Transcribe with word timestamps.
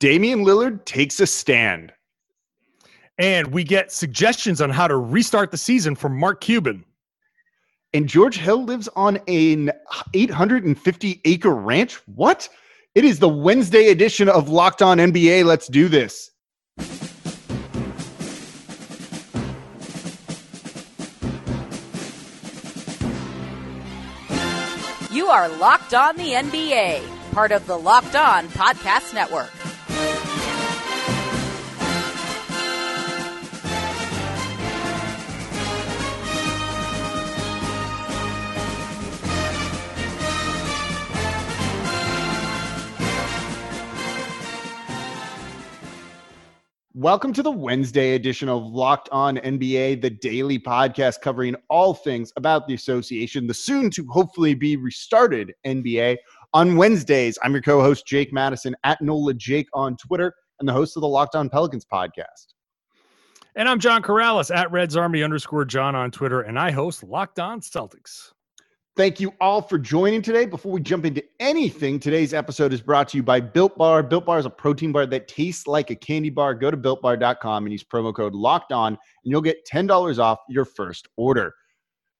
Damian 0.00 0.44
Lillard 0.44 0.84
takes 0.84 1.18
a 1.18 1.26
stand. 1.26 1.92
And 3.18 3.48
we 3.48 3.64
get 3.64 3.90
suggestions 3.90 4.60
on 4.60 4.70
how 4.70 4.86
to 4.86 4.96
restart 4.96 5.50
the 5.50 5.56
season 5.56 5.96
from 5.96 6.16
Mark 6.16 6.40
Cuban. 6.40 6.84
And 7.92 8.08
George 8.08 8.36
Hill 8.36 8.64
lives 8.64 8.88
on 8.94 9.16
an 9.26 9.72
850 10.14 11.20
acre 11.24 11.52
ranch. 11.54 11.94
What? 12.06 12.48
It 12.94 13.04
is 13.04 13.18
the 13.18 13.28
Wednesday 13.28 13.88
edition 13.88 14.28
of 14.28 14.48
Locked 14.48 14.82
On 14.82 14.98
NBA. 14.98 15.44
Let's 15.44 15.66
do 15.66 15.88
this. 15.88 16.30
You 25.10 25.26
are 25.26 25.48
Locked 25.48 25.94
On 25.94 26.16
the 26.16 26.34
NBA, 26.34 27.32
part 27.32 27.50
of 27.50 27.66
the 27.66 27.76
Locked 27.76 28.14
On 28.14 28.46
Podcast 28.48 29.12
Network. 29.12 29.50
Welcome 46.98 47.32
to 47.34 47.44
the 47.44 47.50
Wednesday 47.52 48.16
edition 48.16 48.48
of 48.48 48.66
Locked 48.66 49.08
On 49.12 49.36
NBA, 49.36 50.02
the 50.02 50.10
daily 50.10 50.58
podcast 50.58 51.20
covering 51.20 51.54
all 51.70 51.94
things 51.94 52.32
about 52.34 52.66
the 52.66 52.74
association, 52.74 53.46
the 53.46 53.54
soon 53.54 53.88
to 53.90 54.04
hopefully 54.08 54.52
be 54.52 54.76
restarted 54.76 55.52
NBA. 55.64 56.16
On 56.54 56.74
Wednesdays, 56.74 57.38
I'm 57.44 57.52
your 57.52 57.62
co 57.62 57.80
host, 57.80 58.04
Jake 58.04 58.32
Madison, 58.32 58.74
at 58.82 59.00
NOLA 59.00 59.34
Jake 59.34 59.68
on 59.74 59.96
Twitter, 59.96 60.34
and 60.58 60.68
the 60.68 60.72
host 60.72 60.96
of 60.96 61.02
the 61.02 61.06
Locked 61.06 61.36
On 61.36 61.48
Pelicans 61.48 61.86
podcast. 61.86 62.54
And 63.54 63.68
I'm 63.68 63.78
John 63.78 64.02
Karalis 64.02 64.52
at 64.52 64.72
Reds 64.72 64.96
Army 64.96 65.22
underscore 65.22 65.64
John 65.64 65.94
on 65.94 66.10
Twitter, 66.10 66.40
and 66.40 66.58
I 66.58 66.72
host 66.72 67.04
Locked 67.04 67.38
On 67.38 67.60
Celtics. 67.60 68.32
Thank 68.98 69.20
you 69.20 69.32
all 69.40 69.62
for 69.62 69.78
joining 69.78 70.22
today. 70.22 70.44
Before 70.44 70.72
we 70.72 70.80
jump 70.80 71.04
into 71.04 71.22
anything, 71.38 72.00
today's 72.00 72.34
episode 72.34 72.72
is 72.72 72.80
brought 72.80 73.06
to 73.10 73.16
you 73.16 73.22
by 73.22 73.38
Built 73.38 73.78
Bar. 73.78 74.02
Built 74.02 74.26
Bar 74.26 74.40
is 74.40 74.44
a 74.44 74.50
protein 74.50 74.90
bar 74.90 75.06
that 75.06 75.28
tastes 75.28 75.68
like 75.68 75.90
a 75.90 75.94
candy 75.94 76.30
bar. 76.30 76.52
Go 76.52 76.68
to 76.68 76.76
builtbar.com 76.76 77.64
and 77.64 77.70
use 77.72 77.84
promo 77.84 78.12
code 78.12 78.34
locked 78.34 78.72
on, 78.72 78.94
and 78.94 78.98
you'll 79.22 79.40
get 79.40 79.64
$10 79.72 80.18
off 80.18 80.40
your 80.48 80.64
first 80.64 81.06
order. 81.16 81.54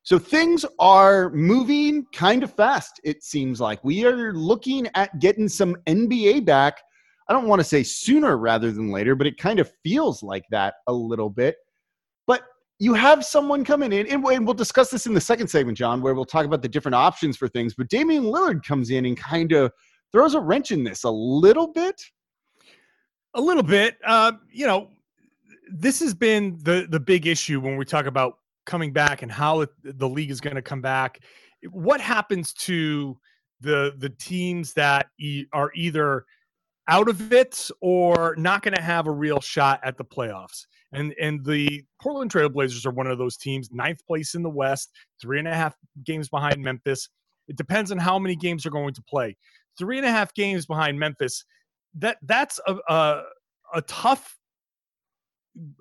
So 0.04 0.20
things 0.20 0.64
are 0.78 1.30
moving 1.30 2.06
kind 2.12 2.44
of 2.44 2.54
fast, 2.54 3.00
it 3.02 3.24
seems 3.24 3.60
like. 3.60 3.82
We 3.82 4.04
are 4.04 4.32
looking 4.32 4.86
at 4.94 5.18
getting 5.18 5.48
some 5.48 5.74
NBA 5.88 6.44
back. 6.44 6.80
I 7.28 7.32
don't 7.32 7.48
want 7.48 7.58
to 7.58 7.64
say 7.64 7.82
sooner 7.82 8.38
rather 8.38 8.70
than 8.70 8.92
later, 8.92 9.16
but 9.16 9.26
it 9.26 9.36
kind 9.36 9.58
of 9.58 9.68
feels 9.82 10.22
like 10.22 10.44
that 10.52 10.74
a 10.86 10.92
little 10.92 11.28
bit 11.28 11.56
you 12.78 12.94
have 12.94 13.24
someone 13.24 13.64
coming 13.64 13.92
in, 13.92 14.06
and 14.06 14.22
we'll 14.22 14.54
discuss 14.54 14.90
this 14.90 15.06
in 15.06 15.14
the 15.14 15.20
second 15.20 15.48
segment, 15.48 15.76
John, 15.76 16.00
where 16.00 16.14
we'll 16.14 16.24
talk 16.24 16.46
about 16.46 16.62
the 16.62 16.68
different 16.68 16.94
options 16.94 17.36
for 17.36 17.48
things. 17.48 17.74
But 17.74 17.88
Damian 17.88 18.24
Lillard 18.24 18.64
comes 18.64 18.90
in 18.90 19.04
and 19.04 19.16
kind 19.16 19.52
of 19.52 19.72
throws 20.12 20.34
a 20.34 20.40
wrench 20.40 20.70
in 20.70 20.84
this 20.84 21.04
a 21.04 21.10
little 21.10 21.66
bit. 21.66 22.00
A 23.34 23.40
little 23.40 23.62
bit. 23.62 23.98
Uh, 24.04 24.32
you 24.50 24.66
know, 24.66 24.88
this 25.70 26.00
has 26.00 26.14
been 26.14 26.58
the 26.62 26.86
the 26.88 27.00
big 27.00 27.26
issue 27.26 27.60
when 27.60 27.76
we 27.76 27.84
talk 27.84 28.06
about 28.06 28.38
coming 28.64 28.92
back 28.92 29.22
and 29.22 29.32
how 29.32 29.62
it, 29.62 29.70
the 29.82 30.08
league 30.08 30.30
is 30.30 30.40
going 30.40 30.56
to 30.56 30.62
come 30.62 30.80
back. 30.80 31.20
What 31.70 32.00
happens 32.00 32.52
to 32.54 33.18
the 33.60 33.94
the 33.98 34.10
teams 34.10 34.72
that 34.74 35.08
e- 35.18 35.46
are 35.52 35.72
either 35.74 36.24
out 36.86 37.08
of 37.08 37.32
it 37.32 37.70
or 37.80 38.34
not 38.38 38.62
going 38.62 38.74
to 38.74 38.82
have 38.82 39.08
a 39.08 39.10
real 39.10 39.40
shot 39.40 39.80
at 39.82 39.96
the 39.96 40.04
playoffs? 40.04 40.66
And 40.92 41.14
and 41.20 41.44
the 41.44 41.84
Portland 42.00 42.32
Trailblazers 42.32 42.86
are 42.86 42.90
one 42.90 43.06
of 43.06 43.18
those 43.18 43.36
teams, 43.36 43.70
ninth 43.70 44.04
place 44.06 44.34
in 44.34 44.42
the 44.42 44.50
West, 44.50 44.90
three 45.20 45.38
and 45.38 45.48
a 45.48 45.54
half 45.54 45.76
games 46.04 46.28
behind 46.28 46.62
Memphis. 46.62 47.08
It 47.46 47.56
depends 47.56 47.92
on 47.92 47.98
how 47.98 48.18
many 48.18 48.36
games 48.36 48.62
they're 48.62 48.72
going 48.72 48.94
to 48.94 49.02
play. 49.02 49.36
Three 49.78 49.98
and 49.98 50.06
a 50.06 50.10
half 50.10 50.32
games 50.34 50.66
behind 50.66 50.98
Memphis. 50.98 51.44
That 51.94 52.18
that's 52.22 52.58
a 52.66 52.76
a, 52.88 53.22
a 53.74 53.82
tough 53.82 54.36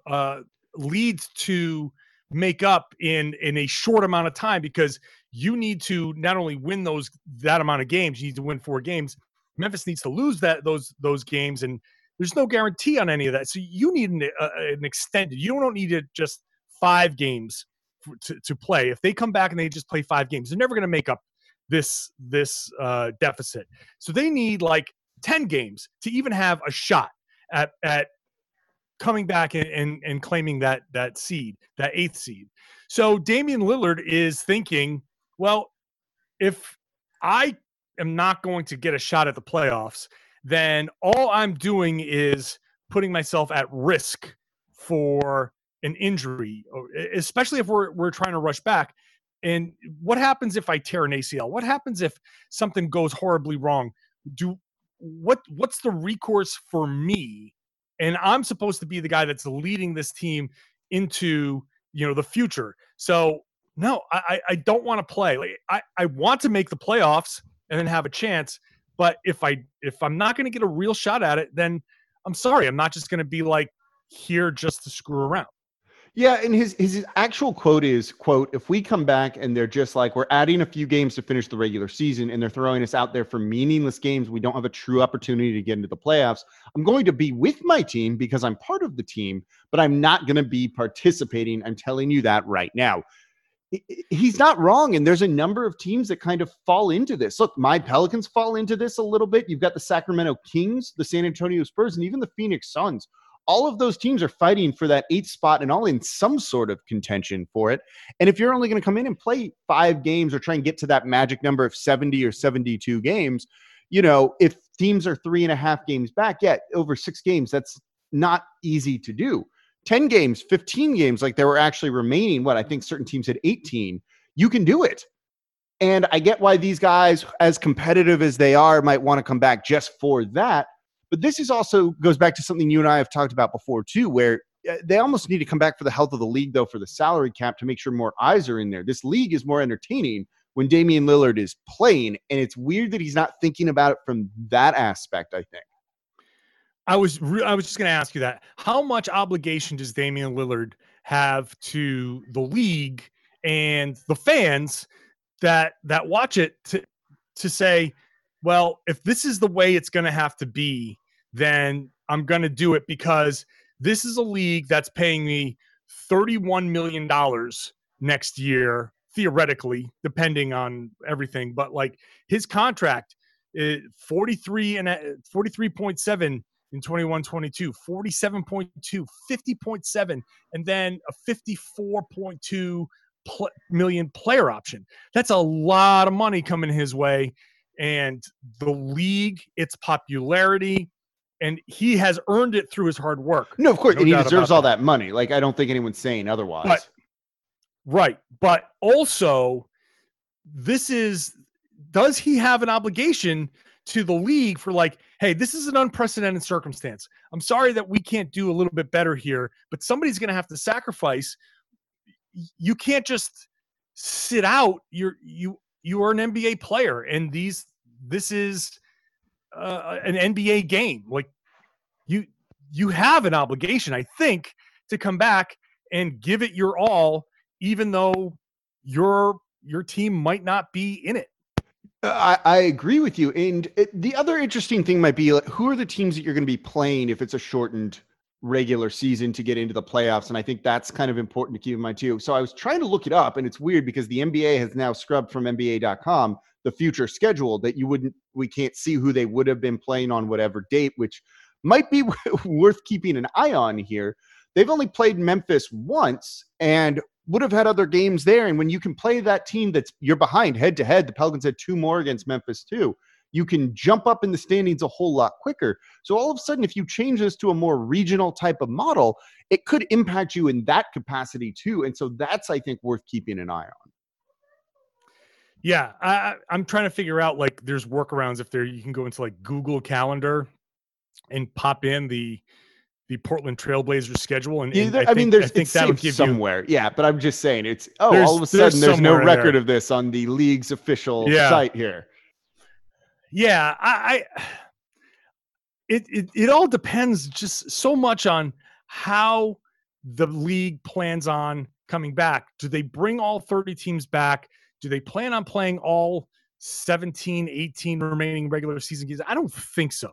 uh, 0.06 0.42
lead 0.76 1.22
to 1.36 1.92
make 2.32 2.64
up 2.64 2.94
in 3.00 3.34
in 3.42 3.58
a 3.58 3.68
short 3.68 4.04
amount 4.04 4.28
of 4.28 4.34
time 4.34 4.62
because 4.62 5.00
you 5.32 5.56
need 5.56 5.82
to 5.82 6.14
not 6.18 6.38
only 6.38 6.56
win 6.56 6.84
those 6.84 7.10
that 7.38 7.62
amount 7.62 7.82
of 7.82 7.88
games, 7.88 8.22
you 8.22 8.28
need 8.28 8.36
to 8.36 8.42
win 8.42 8.60
four 8.60 8.82
games. 8.82 9.16
Memphis 9.58 9.88
needs 9.88 10.02
to 10.02 10.10
lose 10.10 10.40
that 10.42 10.64
those 10.64 10.94
those 11.00 11.24
games 11.24 11.64
and 11.64 11.80
there's 12.18 12.36
no 12.36 12.46
guarantee 12.46 13.00
on 13.00 13.10
any 13.10 13.28
of 13.28 13.34
that. 13.34 13.48
So 13.48 13.60
you 13.60 13.94
need 13.94 14.12
an, 14.12 14.24
uh, 14.40 14.50
an 14.58 14.84
extended. 14.84 15.40
You 15.40 15.60
don't 15.60 15.74
need 15.74 15.92
it 15.92 16.06
just 16.16 16.44
five 16.80 17.16
games 17.16 17.66
to, 18.22 18.40
to 18.44 18.56
play. 18.56 18.90
If 18.90 19.02
they 19.02 19.14
come 19.14 19.32
back 19.32 19.52
and 19.52 19.60
they 19.60 19.70
just 19.70 19.90
play 19.90 20.02
five 20.02 20.30
games, 20.30 20.50
they're 20.50 20.58
never 20.58 20.76
going 20.76 20.82
to 20.82 20.88
make 20.88 21.10
up 21.10 21.22
this 21.70 22.12
this 22.20 22.70
uh, 22.80 23.12
deficit. 23.20 23.68
So 24.00 24.12
they 24.12 24.30
need 24.30 24.62
like 24.62 24.92
ten 25.22 25.46
games 25.46 25.90
to 26.02 26.12
even 26.12 26.32
have 26.32 26.62
a 26.68 26.72
shot 26.72 27.10
at 27.52 27.72
at 27.84 28.08
coming 29.00 29.28
back 29.28 29.54
and, 29.54 29.68
and, 29.68 30.02
and 30.06 30.22
claiming 30.22 30.60
that 30.60 30.84
that 30.94 31.18
seed, 31.18 31.56
that 31.78 31.92
eighth 31.94 32.16
seed. 32.16 32.48
So 32.88 33.18
Damian 33.18 33.62
Lillard 33.62 34.02
is 34.06 34.42
thinking, 34.42 35.02
well, 35.38 35.72
if 36.40 36.78
I 37.22 37.58
am 38.00 38.16
not 38.16 38.42
going 38.42 38.66
to 38.66 38.78
get 38.78 38.94
a 38.94 39.00
shot 39.00 39.28
at 39.28 39.36
the 39.36 39.42
playoffs, 39.42 40.08
then 40.48 40.88
all 41.02 41.30
I'm 41.30 41.56
doing 41.56 42.00
is 42.00 42.58
putting 42.90 43.12
myself 43.12 43.52
at 43.52 43.68
risk 43.70 44.34
for 44.72 45.52
an 45.84 45.96
injury, 45.96 46.64
especially 47.14 47.60
if 47.60 47.68
we're 47.68 47.92
we're 47.92 48.12
trying 48.12 48.32
to 48.32 48.40
rush 48.40 48.62
back. 48.62 48.96
And 49.44 49.74
what 50.02 50.18
happens 50.18 50.56
if 50.56 50.70
I 50.70 50.78
tear 50.78 51.04
an 51.04 51.12
ACL? 51.12 51.50
What 51.50 51.66
happens 51.66 52.02
if 52.02 52.14
something 52.50 52.90
goes 52.90 53.12
horribly 53.12 53.58
wrong? 53.58 53.92
Do 54.36 54.58
what 55.00 55.40
what's 55.50 55.82
the 55.82 55.92
recourse 55.92 56.58
for 56.72 56.88
me? 56.88 57.54
And 58.00 58.18
I'm 58.24 58.46
supposed 58.46 58.80
to 58.80 58.86
be 58.86 59.02
the 59.02 59.10
guy 59.10 59.26
that's 59.26 59.46
leading 59.46 59.94
this 59.94 60.14
team 60.14 60.50
into 60.92 61.62
you 61.92 62.08
know 62.08 62.14
the 62.14 62.24
future. 62.24 62.74
So 62.96 63.42
no, 63.76 64.02
I 64.14 64.40
I 64.48 64.56
don't 64.56 64.86
want 64.86 65.06
to 65.06 65.14
play. 65.14 65.38
Like 65.38 65.60
I 65.70 65.82
I 65.98 66.06
want 66.06 66.40
to 66.42 66.50
make 66.50 66.70
the 66.70 66.78
playoffs 66.78 67.42
and 67.70 67.78
then 67.78 67.88
have 67.88 68.06
a 68.06 68.10
chance. 68.10 68.62
But 68.98 69.18
if 69.24 69.44
I 69.44 69.64
if 69.82 70.02
I'm 70.02 70.18
not 70.18 70.36
going 70.36 70.46
to 70.46 70.52
get 70.52 70.64
a 70.64 70.68
real 70.68 70.94
shot 70.94 71.24
at 71.24 71.38
it, 71.38 71.50
then 71.54 71.82
I'm 72.26 72.34
sorry, 72.34 72.68
I'm 72.68 72.76
not 72.76 72.92
just 72.92 73.10
going 73.10 73.20
to 73.20 73.26
be 73.26 73.42
like 73.42 73.70
here 74.10 74.52
just 74.52 74.84
to 74.84 74.90
screw 74.90 75.20
around. 75.20 75.48
Yeah, 76.16 76.42
and 76.44 76.52
his 76.56 76.76
his 76.80 77.06
actual 77.16 77.54
quote 77.54 77.84
is 77.84 78.12
quote 78.12 78.50
If 78.52 78.70
we 78.70 78.82
come 78.82 79.06
back 79.06 79.38
and 79.38 79.56
they're 79.56 79.68
just 79.68 79.96
like 79.96 80.16
we're 80.16 80.26
adding 80.32 80.62
a 80.62 80.66
few 80.66 80.88
games 80.88 81.14
to 81.14 81.22
finish 81.22 81.48
the 81.48 81.58
regular 81.58 81.88
season 81.88 82.32
and 82.32 82.42
they're 82.42 82.50
throwing 82.50 82.82
us 82.82 82.96
out 82.96 83.14
there 83.14 83.24
for 83.24 83.38
meaningless 83.38 84.00
games, 84.00 84.28
we 84.28 84.40
don't 84.40 84.56
have 84.56 84.66
a 84.66 84.70
true 84.70 85.04
opportunity 85.04 85.54
to 85.54 85.62
get 85.62 85.74
into 85.74 85.88
the 85.88 85.96
playoffs. 85.96 86.40
I'm 86.76 86.84
going 86.84 87.06
to 87.06 87.14
be 87.14 87.34
with 87.34 87.64
my 87.64 87.84
team 87.84 88.18
because 88.18 88.44
I'm 88.44 88.56
part 88.56 88.82
of 88.82 88.98
the 88.98 89.04
team, 89.04 89.46
but 89.70 89.80
I'm 89.80 90.02
not 90.02 90.26
going 90.26 90.38
to 90.38 90.44
be 90.44 90.68
participating. 90.68 91.62
I'm 91.64 91.76
telling 91.76 92.10
you 92.10 92.24
that 92.24 92.44
right 92.48 92.72
now 92.74 93.04
he's 94.10 94.40
not 94.40 94.60
wrong. 94.60 94.96
And 94.96 95.06
there's 95.06 95.22
a 95.22 95.28
number 95.28 95.66
of 95.66 95.78
teams 95.78 96.08
that 96.08 96.20
kind 96.20 96.42
of 96.42 96.52
fall 96.66 96.92
into 96.92 97.18
this. 97.18 97.40
Look, 97.40 97.58
my 97.58 97.80
Pelicans 97.80 98.28
fall 98.28 98.56
into 98.56 98.76
this 98.76 98.98
a 98.98 99.04
little 99.04 99.28
bit. 99.28 99.46
You've 99.48 99.60
got 99.60 99.74
the 99.74 99.80
Sacramento 99.80 100.36
Kings, 100.50 100.94
the 100.98 101.04
San 101.04 101.26
Antonio 101.26 101.64
Spurs, 101.64 101.96
and 101.96 102.06
even 102.06 102.20
the 102.20 102.30
Phoenix 102.36 102.72
Suns. 102.72 103.08
All 103.46 103.66
of 103.66 103.80
those 103.80 103.98
teams 103.98 104.22
are 104.22 104.30
fighting 104.30 104.74
for 104.74 104.88
that 104.88 105.06
eighth 105.10 105.28
spot 105.28 105.62
and 105.62 105.72
all 105.72 105.86
in 105.86 106.02
some 106.02 106.38
sort 106.38 106.70
of 106.70 106.86
contention 106.86 107.48
for 107.54 107.72
it. 107.72 107.80
And 108.20 108.28
if 108.28 108.40
you're 108.40 108.54
only 108.54 108.68
going 108.68 108.82
to 108.82 108.86
come 108.86 108.98
in 108.98 109.08
and 109.08 109.18
play 109.18 109.54
five 109.68 110.04
games 110.04 110.34
or 110.34 110.40
try 110.40 110.56
and 110.56 110.66
get 110.66 110.78
to 110.80 110.88
that 110.88 111.06
magic 111.06 111.44
number 111.44 111.64
of 111.64 111.74
70 111.74 112.26
or 112.26 112.32
72 112.34 113.02
games, 113.02 113.48
you 113.90 114.02
know, 114.02 114.36
if 114.42 114.56
teams 114.78 115.08
are 115.08 115.16
three 115.16 115.44
and 115.44 115.52
a 115.52 115.56
half 115.56 115.86
games 115.86 116.12
back, 116.12 116.38
yeah, 116.42 116.58
over 116.74 116.94
six 116.94 117.22
games, 117.22 117.50
that's 117.50 117.80
not 118.12 118.44
easy 118.64 119.00
to 119.00 119.14
do. 119.14 119.46
10 119.88 120.10
games, 120.10 120.44
15 120.50 120.96
games, 120.96 121.22
like 121.22 121.38
there 121.38 121.48
were 121.48 121.58
actually 121.58 121.90
remaining, 121.90 122.44
what 122.44 122.58
I 122.58 122.64
think 122.64 122.84
certain 122.84 123.06
teams 123.06 123.26
had 123.26 123.40
18, 123.46 124.02
you 124.36 124.50
can 124.50 124.66
do 124.66 124.84
it. 124.84 125.06
And 125.80 126.06
I 126.12 126.20
get 126.20 126.42
why 126.42 126.58
these 126.58 126.78
guys, 126.78 127.26
as 127.40 127.58
competitive 127.58 128.22
as 128.22 128.36
they 128.36 128.54
are, 128.54 128.82
might 128.82 129.02
want 129.02 129.20
to 129.20 129.24
come 129.24 129.40
back 129.40 129.66
just 129.66 129.92
for 129.98 130.26
that. 130.26 130.68
But 131.10 131.22
this 131.22 131.40
is 131.40 131.50
also 131.50 131.92
goes 132.02 132.18
back 132.18 132.36
to 132.36 132.44
something 132.44 132.70
you 132.70 132.80
and 132.80 132.88
I 132.88 132.98
have 132.98 133.10
talked 133.10 133.32
about 133.32 133.54
before, 133.54 133.82
too, 133.82 134.10
where 134.10 134.42
uh, 134.70 134.76
they 134.84 134.98
almost 134.98 135.30
need 135.30 135.38
to 135.38 135.46
come 135.46 135.60
back 135.60 135.78
for 135.78 135.86
the 135.86 135.92
health 135.92 136.12
of 136.12 136.20
the 136.20 136.26
league, 136.26 136.52
though, 136.52 136.66
for 136.66 136.80
the 136.80 136.88
salary 136.88 137.32
cap 137.32 137.58
to 137.60 137.66
make 137.66 137.80
sure 137.80 137.94
more 137.94 138.14
eyes 138.20 138.50
are 138.50 138.60
in 138.60 138.70
there. 138.70 138.84
This 138.84 139.06
league 139.06 139.34
is 139.34 139.46
more 139.46 139.62
entertaining 139.62 140.28
when 140.56 140.68
Damian 140.68 141.06
Lillard 141.06 141.38
is 141.38 141.56
playing. 141.70 142.18
And 142.30 142.42
it's 142.42 142.58
weird 142.58 142.92
that 142.92 143.00
he's 143.00 143.16
not 143.16 143.36
thinking 143.40 143.70
about 143.70 143.94
it 143.94 144.00
from 144.06 144.30
that 144.50 144.74
aspect, 144.76 145.34
I 145.34 145.44
think. 145.44 145.64
I 146.88 146.96
was 146.96 147.22
re- 147.22 147.44
I 147.44 147.54
was 147.54 147.66
just 147.66 147.78
going 147.78 147.88
to 147.88 147.92
ask 147.92 148.16
you 148.16 148.22
that. 148.22 148.44
How 148.58 148.82
much 148.82 149.10
obligation 149.10 149.78
does 149.78 149.94
Damian 149.94 150.36
Lillard 150.36 150.74
have 151.04 151.58
to 151.60 152.24
the 152.32 152.40
league 152.40 153.04
and 153.44 153.98
the 154.08 154.16
fans 154.16 154.88
that 155.42 155.74
that 155.84 156.08
watch 156.08 156.38
it 156.38 156.56
to 156.66 156.84
to 157.36 157.50
say, 157.50 157.94
well, 158.42 158.82
if 158.88 159.04
this 159.04 159.26
is 159.26 159.40
the 159.40 159.48
way 159.48 159.76
it's 159.76 159.90
going 159.90 160.06
to 160.06 160.12
have 160.12 160.36
to 160.38 160.46
be, 160.46 160.98
then 161.34 161.90
I'm 162.10 162.26
going 162.26 162.42
to 162.42 162.50
do 162.50 162.74
it 162.74 162.84
because 162.88 163.46
this 163.80 164.06
is 164.06 164.18
a 164.18 164.22
league 164.22 164.68
that's 164.68 164.90
paying 164.90 165.26
me 165.26 165.58
$31 166.10 166.68
million 166.70 167.10
next 168.00 168.40
year, 168.40 168.92
theoretically, 169.14 169.90
depending 170.04 170.54
on 170.54 170.90
everything. 171.08 171.54
But 171.54 171.74
like 171.74 172.00
his 172.28 172.46
contract, 172.46 173.16
is 173.54 173.82
43 173.98 174.78
and 174.78 174.88
43.7 174.88 176.44
in 176.74 176.82
21 176.82 177.24
22, 177.24 177.74
47.2, 177.88 179.06
50.7, 179.30 180.22
and 180.54 180.66
then 180.66 181.00
a 181.10 181.32
54.2 181.32 182.86
pl- 183.26 183.50
million 183.70 184.10
player 184.10 184.50
option. 184.50 184.86
That's 185.14 185.30
a 185.30 185.38
lot 185.38 186.08
of 186.08 186.14
money 186.14 186.42
coming 186.42 186.72
his 186.72 186.94
way. 186.94 187.34
And 187.80 188.24
the 188.60 188.72
league, 188.72 189.40
its 189.56 189.76
popularity, 189.78 190.90
and 191.42 191.62
he 191.68 191.96
has 191.98 192.20
earned 192.28 192.56
it 192.56 192.72
through 192.72 192.88
his 192.88 192.98
hard 192.98 193.20
work. 193.20 193.58
No, 193.60 193.70
of 193.70 193.78
course, 193.78 193.96
no 193.96 194.02
and 194.02 194.08
he 194.10 194.16
deserves 194.16 194.50
all 194.50 194.64
that. 194.64 194.78
that 194.78 194.84
money. 194.84 195.12
Like 195.12 195.32
I 195.32 195.40
don't 195.40 195.56
think 195.56 195.70
anyone's 195.70 196.00
saying 196.00 196.28
otherwise. 196.28 196.66
But, 196.66 196.90
right, 197.86 198.18
but 198.40 198.70
also, 198.82 199.68
this 200.46 200.90
is 200.90 201.38
does 201.92 202.18
he 202.18 202.38
have 202.38 202.64
an 202.64 202.70
obligation 202.70 203.50
to 203.88 204.04
the 204.04 204.14
league 204.14 204.60
for 204.60 204.74
like, 204.74 204.98
hey, 205.20 205.34
this 205.34 205.54
is 205.54 205.68
an 205.68 205.78
unprecedented 205.78 206.44
circumstance. 206.44 207.08
I'm 207.32 207.42
sorry 207.42 207.72
that 207.74 207.88
we 207.88 208.00
can't 208.00 208.32
do 208.32 208.52
a 208.52 208.54
little 208.54 208.74
bit 208.74 208.92
better 208.92 209.16
here, 209.16 209.50
but 209.72 209.82
somebody's 209.82 210.20
going 210.20 210.28
to 210.28 210.34
have 210.34 210.48
to 210.48 210.58
sacrifice. 210.58 211.38
You 212.60 212.76
can't 212.76 213.06
just 213.06 213.48
sit 213.94 214.44
out. 214.44 214.82
You're 214.92 215.18
you 215.24 215.60
you 215.84 216.04
are 216.04 216.12
an 216.12 216.18
NBA 216.18 216.60
player, 216.60 217.02
and 217.04 217.32
these 217.32 217.66
this 218.06 218.32
is 218.32 218.78
uh, 219.56 220.00
an 220.04 220.36
NBA 220.36 220.68
game. 220.68 221.06
Like 221.08 221.30
you 222.08 222.26
you 222.72 222.90
have 222.90 223.26
an 223.26 223.34
obligation, 223.34 223.94
I 223.94 224.04
think, 224.18 224.54
to 224.90 224.98
come 224.98 225.18
back 225.18 225.58
and 225.94 226.20
give 226.20 226.44
it 226.44 226.54
your 226.54 226.78
all, 226.78 227.26
even 227.62 227.92
though 227.92 228.38
your 228.84 229.38
your 229.64 229.82
team 229.82 230.14
might 230.14 230.44
not 230.44 230.74
be 230.74 230.94
in 230.94 231.16
it. 231.16 231.30
I, 232.04 232.38
I, 232.46 232.58
agree 232.60 233.00
with 233.00 233.18
you. 233.18 233.32
And 233.32 233.68
it, 233.76 233.90
the 234.02 234.16
other 234.16 234.38
interesting 234.38 234.84
thing 234.84 235.02
might 235.02 235.16
be 235.16 235.34
like, 235.34 235.46
who 235.46 235.70
are 235.70 235.76
the 235.76 235.86
teams 235.86 236.16
that 236.16 236.24
you're 236.24 236.36
going 236.36 236.44
to 236.44 236.46
be 236.46 236.58
playing 236.58 237.10
if 237.10 237.22
it's 237.22 237.34
a 237.34 237.40
shortened 237.40 238.02
regular 238.44 238.90
season 238.92 239.34
to 239.34 239.42
get 239.42 239.58
into 239.58 239.74
the 239.74 239.82
playoffs? 239.82 240.30
And 240.30 240.38
I 240.38 240.44
think 240.44 240.62
that's 240.62 240.92
kind 240.92 241.10
of 241.10 241.18
important 241.18 241.56
to 241.56 241.64
keep 241.64 241.74
in 241.74 241.80
mind 241.80 241.98
too. 241.98 242.20
So 242.20 242.34
I 242.34 242.42
was 242.42 242.54
trying 242.54 242.80
to 242.82 242.86
look 242.86 243.08
it 243.08 243.14
up, 243.14 243.38
and 243.38 243.48
it's 243.48 243.60
weird 243.60 243.86
because 243.86 244.08
the 244.08 244.20
NBA 244.20 244.60
has 244.60 244.76
now 244.76 244.94
scrubbed 244.94 245.32
from 245.32 245.46
NBA.com 245.46 246.38
the 246.64 246.72
future 246.72 247.08
schedule 247.08 247.58
that 247.60 247.78
you 247.78 247.88
wouldn't, 247.88 248.14
we 248.34 248.48
can't 248.48 248.76
see 248.76 248.96
who 248.96 249.14
they 249.14 249.26
would 249.26 249.48
have 249.48 249.62
been 249.62 249.78
playing 249.78 250.12
on 250.12 250.28
whatever 250.28 250.66
date, 250.70 250.92
which 250.98 251.22
might 251.64 251.90
be 251.90 252.04
worth 252.46 252.84
keeping 252.84 253.16
an 253.16 253.26
eye 253.36 253.54
on 253.54 253.78
here. 253.78 254.16
They've 254.54 254.70
only 254.70 254.88
played 254.88 255.18
Memphis 255.18 255.72
once, 255.72 256.44
and 256.60 257.02
would 257.28 257.42
have 257.42 257.52
had 257.52 257.68
other 257.68 257.86
games 257.86 258.24
there. 258.24 258.48
And 258.48 258.58
when 258.58 258.70
you 258.70 258.80
can 258.80 258.96
play 258.96 259.20
that 259.20 259.46
team 259.46 259.72
that's 259.72 259.92
you're 260.00 260.16
behind 260.16 260.58
head 260.58 260.78
to 260.78 260.84
head, 260.84 261.08
the 261.08 261.14
Pelicans 261.14 261.44
had 261.44 261.58
two 261.60 261.76
more 261.76 262.00
against 262.00 262.28
Memphis 262.28 262.64
too. 262.64 262.96
You 263.34 263.46
can 263.46 263.76
jump 263.76 264.08
up 264.08 264.24
in 264.24 264.32
the 264.32 264.38
standings 264.38 264.82
a 264.82 264.88
whole 264.88 265.14
lot 265.14 265.34
quicker. 265.42 265.78
So 266.04 266.18
all 266.18 266.32
of 266.32 266.38
a 266.38 266.42
sudden, 266.42 266.64
if 266.64 266.76
you 266.76 266.86
change 266.86 267.20
this 267.20 267.36
to 267.38 267.50
a 267.50 267.54
more 267.54 267.78
regional 267.78 268.32
type 268.32 268.62
of 268.62 268.70
model, 268.70 269.18
it 269.50 269.66
could 269.66 269.86
impact 269.90 270.36
you 270.36 270.48
in 270.48 270.64
that 270.66 270.88
capacity 270.94 271.54
too. 271.54 271.84
And 271.84 271.96
so 271.96 272.10
that's 272.10 272.50
I 272.50 272.60
think 272.60 272.80
worth 272.84 273.06
keeping 273.06 273.40
an 273.40 273.50
eye 273.50 273.66
on. 273.66 273.92
Yeah, 275.64 275.94
I, 276.02 276.36
I'm 276.50 276.64
trying 276.64 276.86
to 276.86 276.90
figure 276.90 277.20
out 277.20 277.38
like 277.38 277.60
there's 277.66 277.86
workarounds 277.86 278.40
if 278.40 278.50
there 278.50 278.64
you 278.64 278.82
can 278.82 278.94
go 278.94 279.06
into 279.06 279.22
like 279.22 279.42
Google 279.44 279.82
Calendar 279.82 280.48
and 281.30 281.54
pop 281.56 281.84
in 281.84 282.08
the 282.08 282.40
the 283.10 283.18
Portland 283.18 283.58
Trailblazers 283.58 284.18
schedule. 284.18 284.64
And, 284.64 284.76
and 284.76 284.94
yeah, 284.94 285.04
I, 285.08 285.12
I, 285.12 285.14
mean, 285.14 285.30
there's 285.30 285.46
I 285.46 285.48
think 285.48 285.70
that 285.72 285.88
would 285.88 285.98
give 285.98 286.16
somewhere. 286.16 286.62
You, 286.62 286.74
yeah, 286.74 286.90
but 286.90 287.06
I'm 287.06 287.20
just 287.20 287.40
saying 287.40 287.66
it's 287.66 287.88
oh, 288.00 288.22
all 288.24 288.36
of 288.36 288.42
a 288.42 288.46
sudden 288.46 288.62
there's, 288.62 288.80
there's 288.82 289.02
no 289.02 289.16
record 289.16 289.54
there. 289.54 289.62
of 289.62 289.68
this 289.68 289.92
on 289.92 290.12
the 290.12 290.28
league's 290.28 290.72
official 290.72 291.30
yeah. 291.30 291.50
site 291.50 291.76
here. 291.76 292.08
Yeah, 293.32 293.76
I, 293.80 294.24
I 294.40 294.44
it, 295.90 296.06
it 296.10 296.30
it 296.36 296.50
all 296.50 296.68
depends 296.68 297.28
just 297.28 297.72
so 297.72 297.96
much 297.96 298.26
on 298.26 298.54
how 298.88 299.58
the 300.04 300.28
league 300.28 300.82
plans 300.84 301.28
on 301.28 301.68
coming 301.88 302.14
back. 302.14 302.48
Do 302.60 302.68
they 302.68 302.82
bring 302.82 303.20
all 303.20 303.40
30 303.40 303.76
teams 303.76 304.06
back? 304.06 304.50
Do 304.82 304.90
they 304.90 305.00
plan 305.00 305.34
on 305.34 305.44
playing 305.44 305.80
all 305.80 306.28
17, 306.60 307.50
18 307.50 308.00
remaining 308.00 308.50
regular 308.50 308.80
season 308.80 309.08
games? 309.08 309.22
I 309.28 309.34
don't 309.34 309.52
think 309.52 309.92
so. 309.92 310.12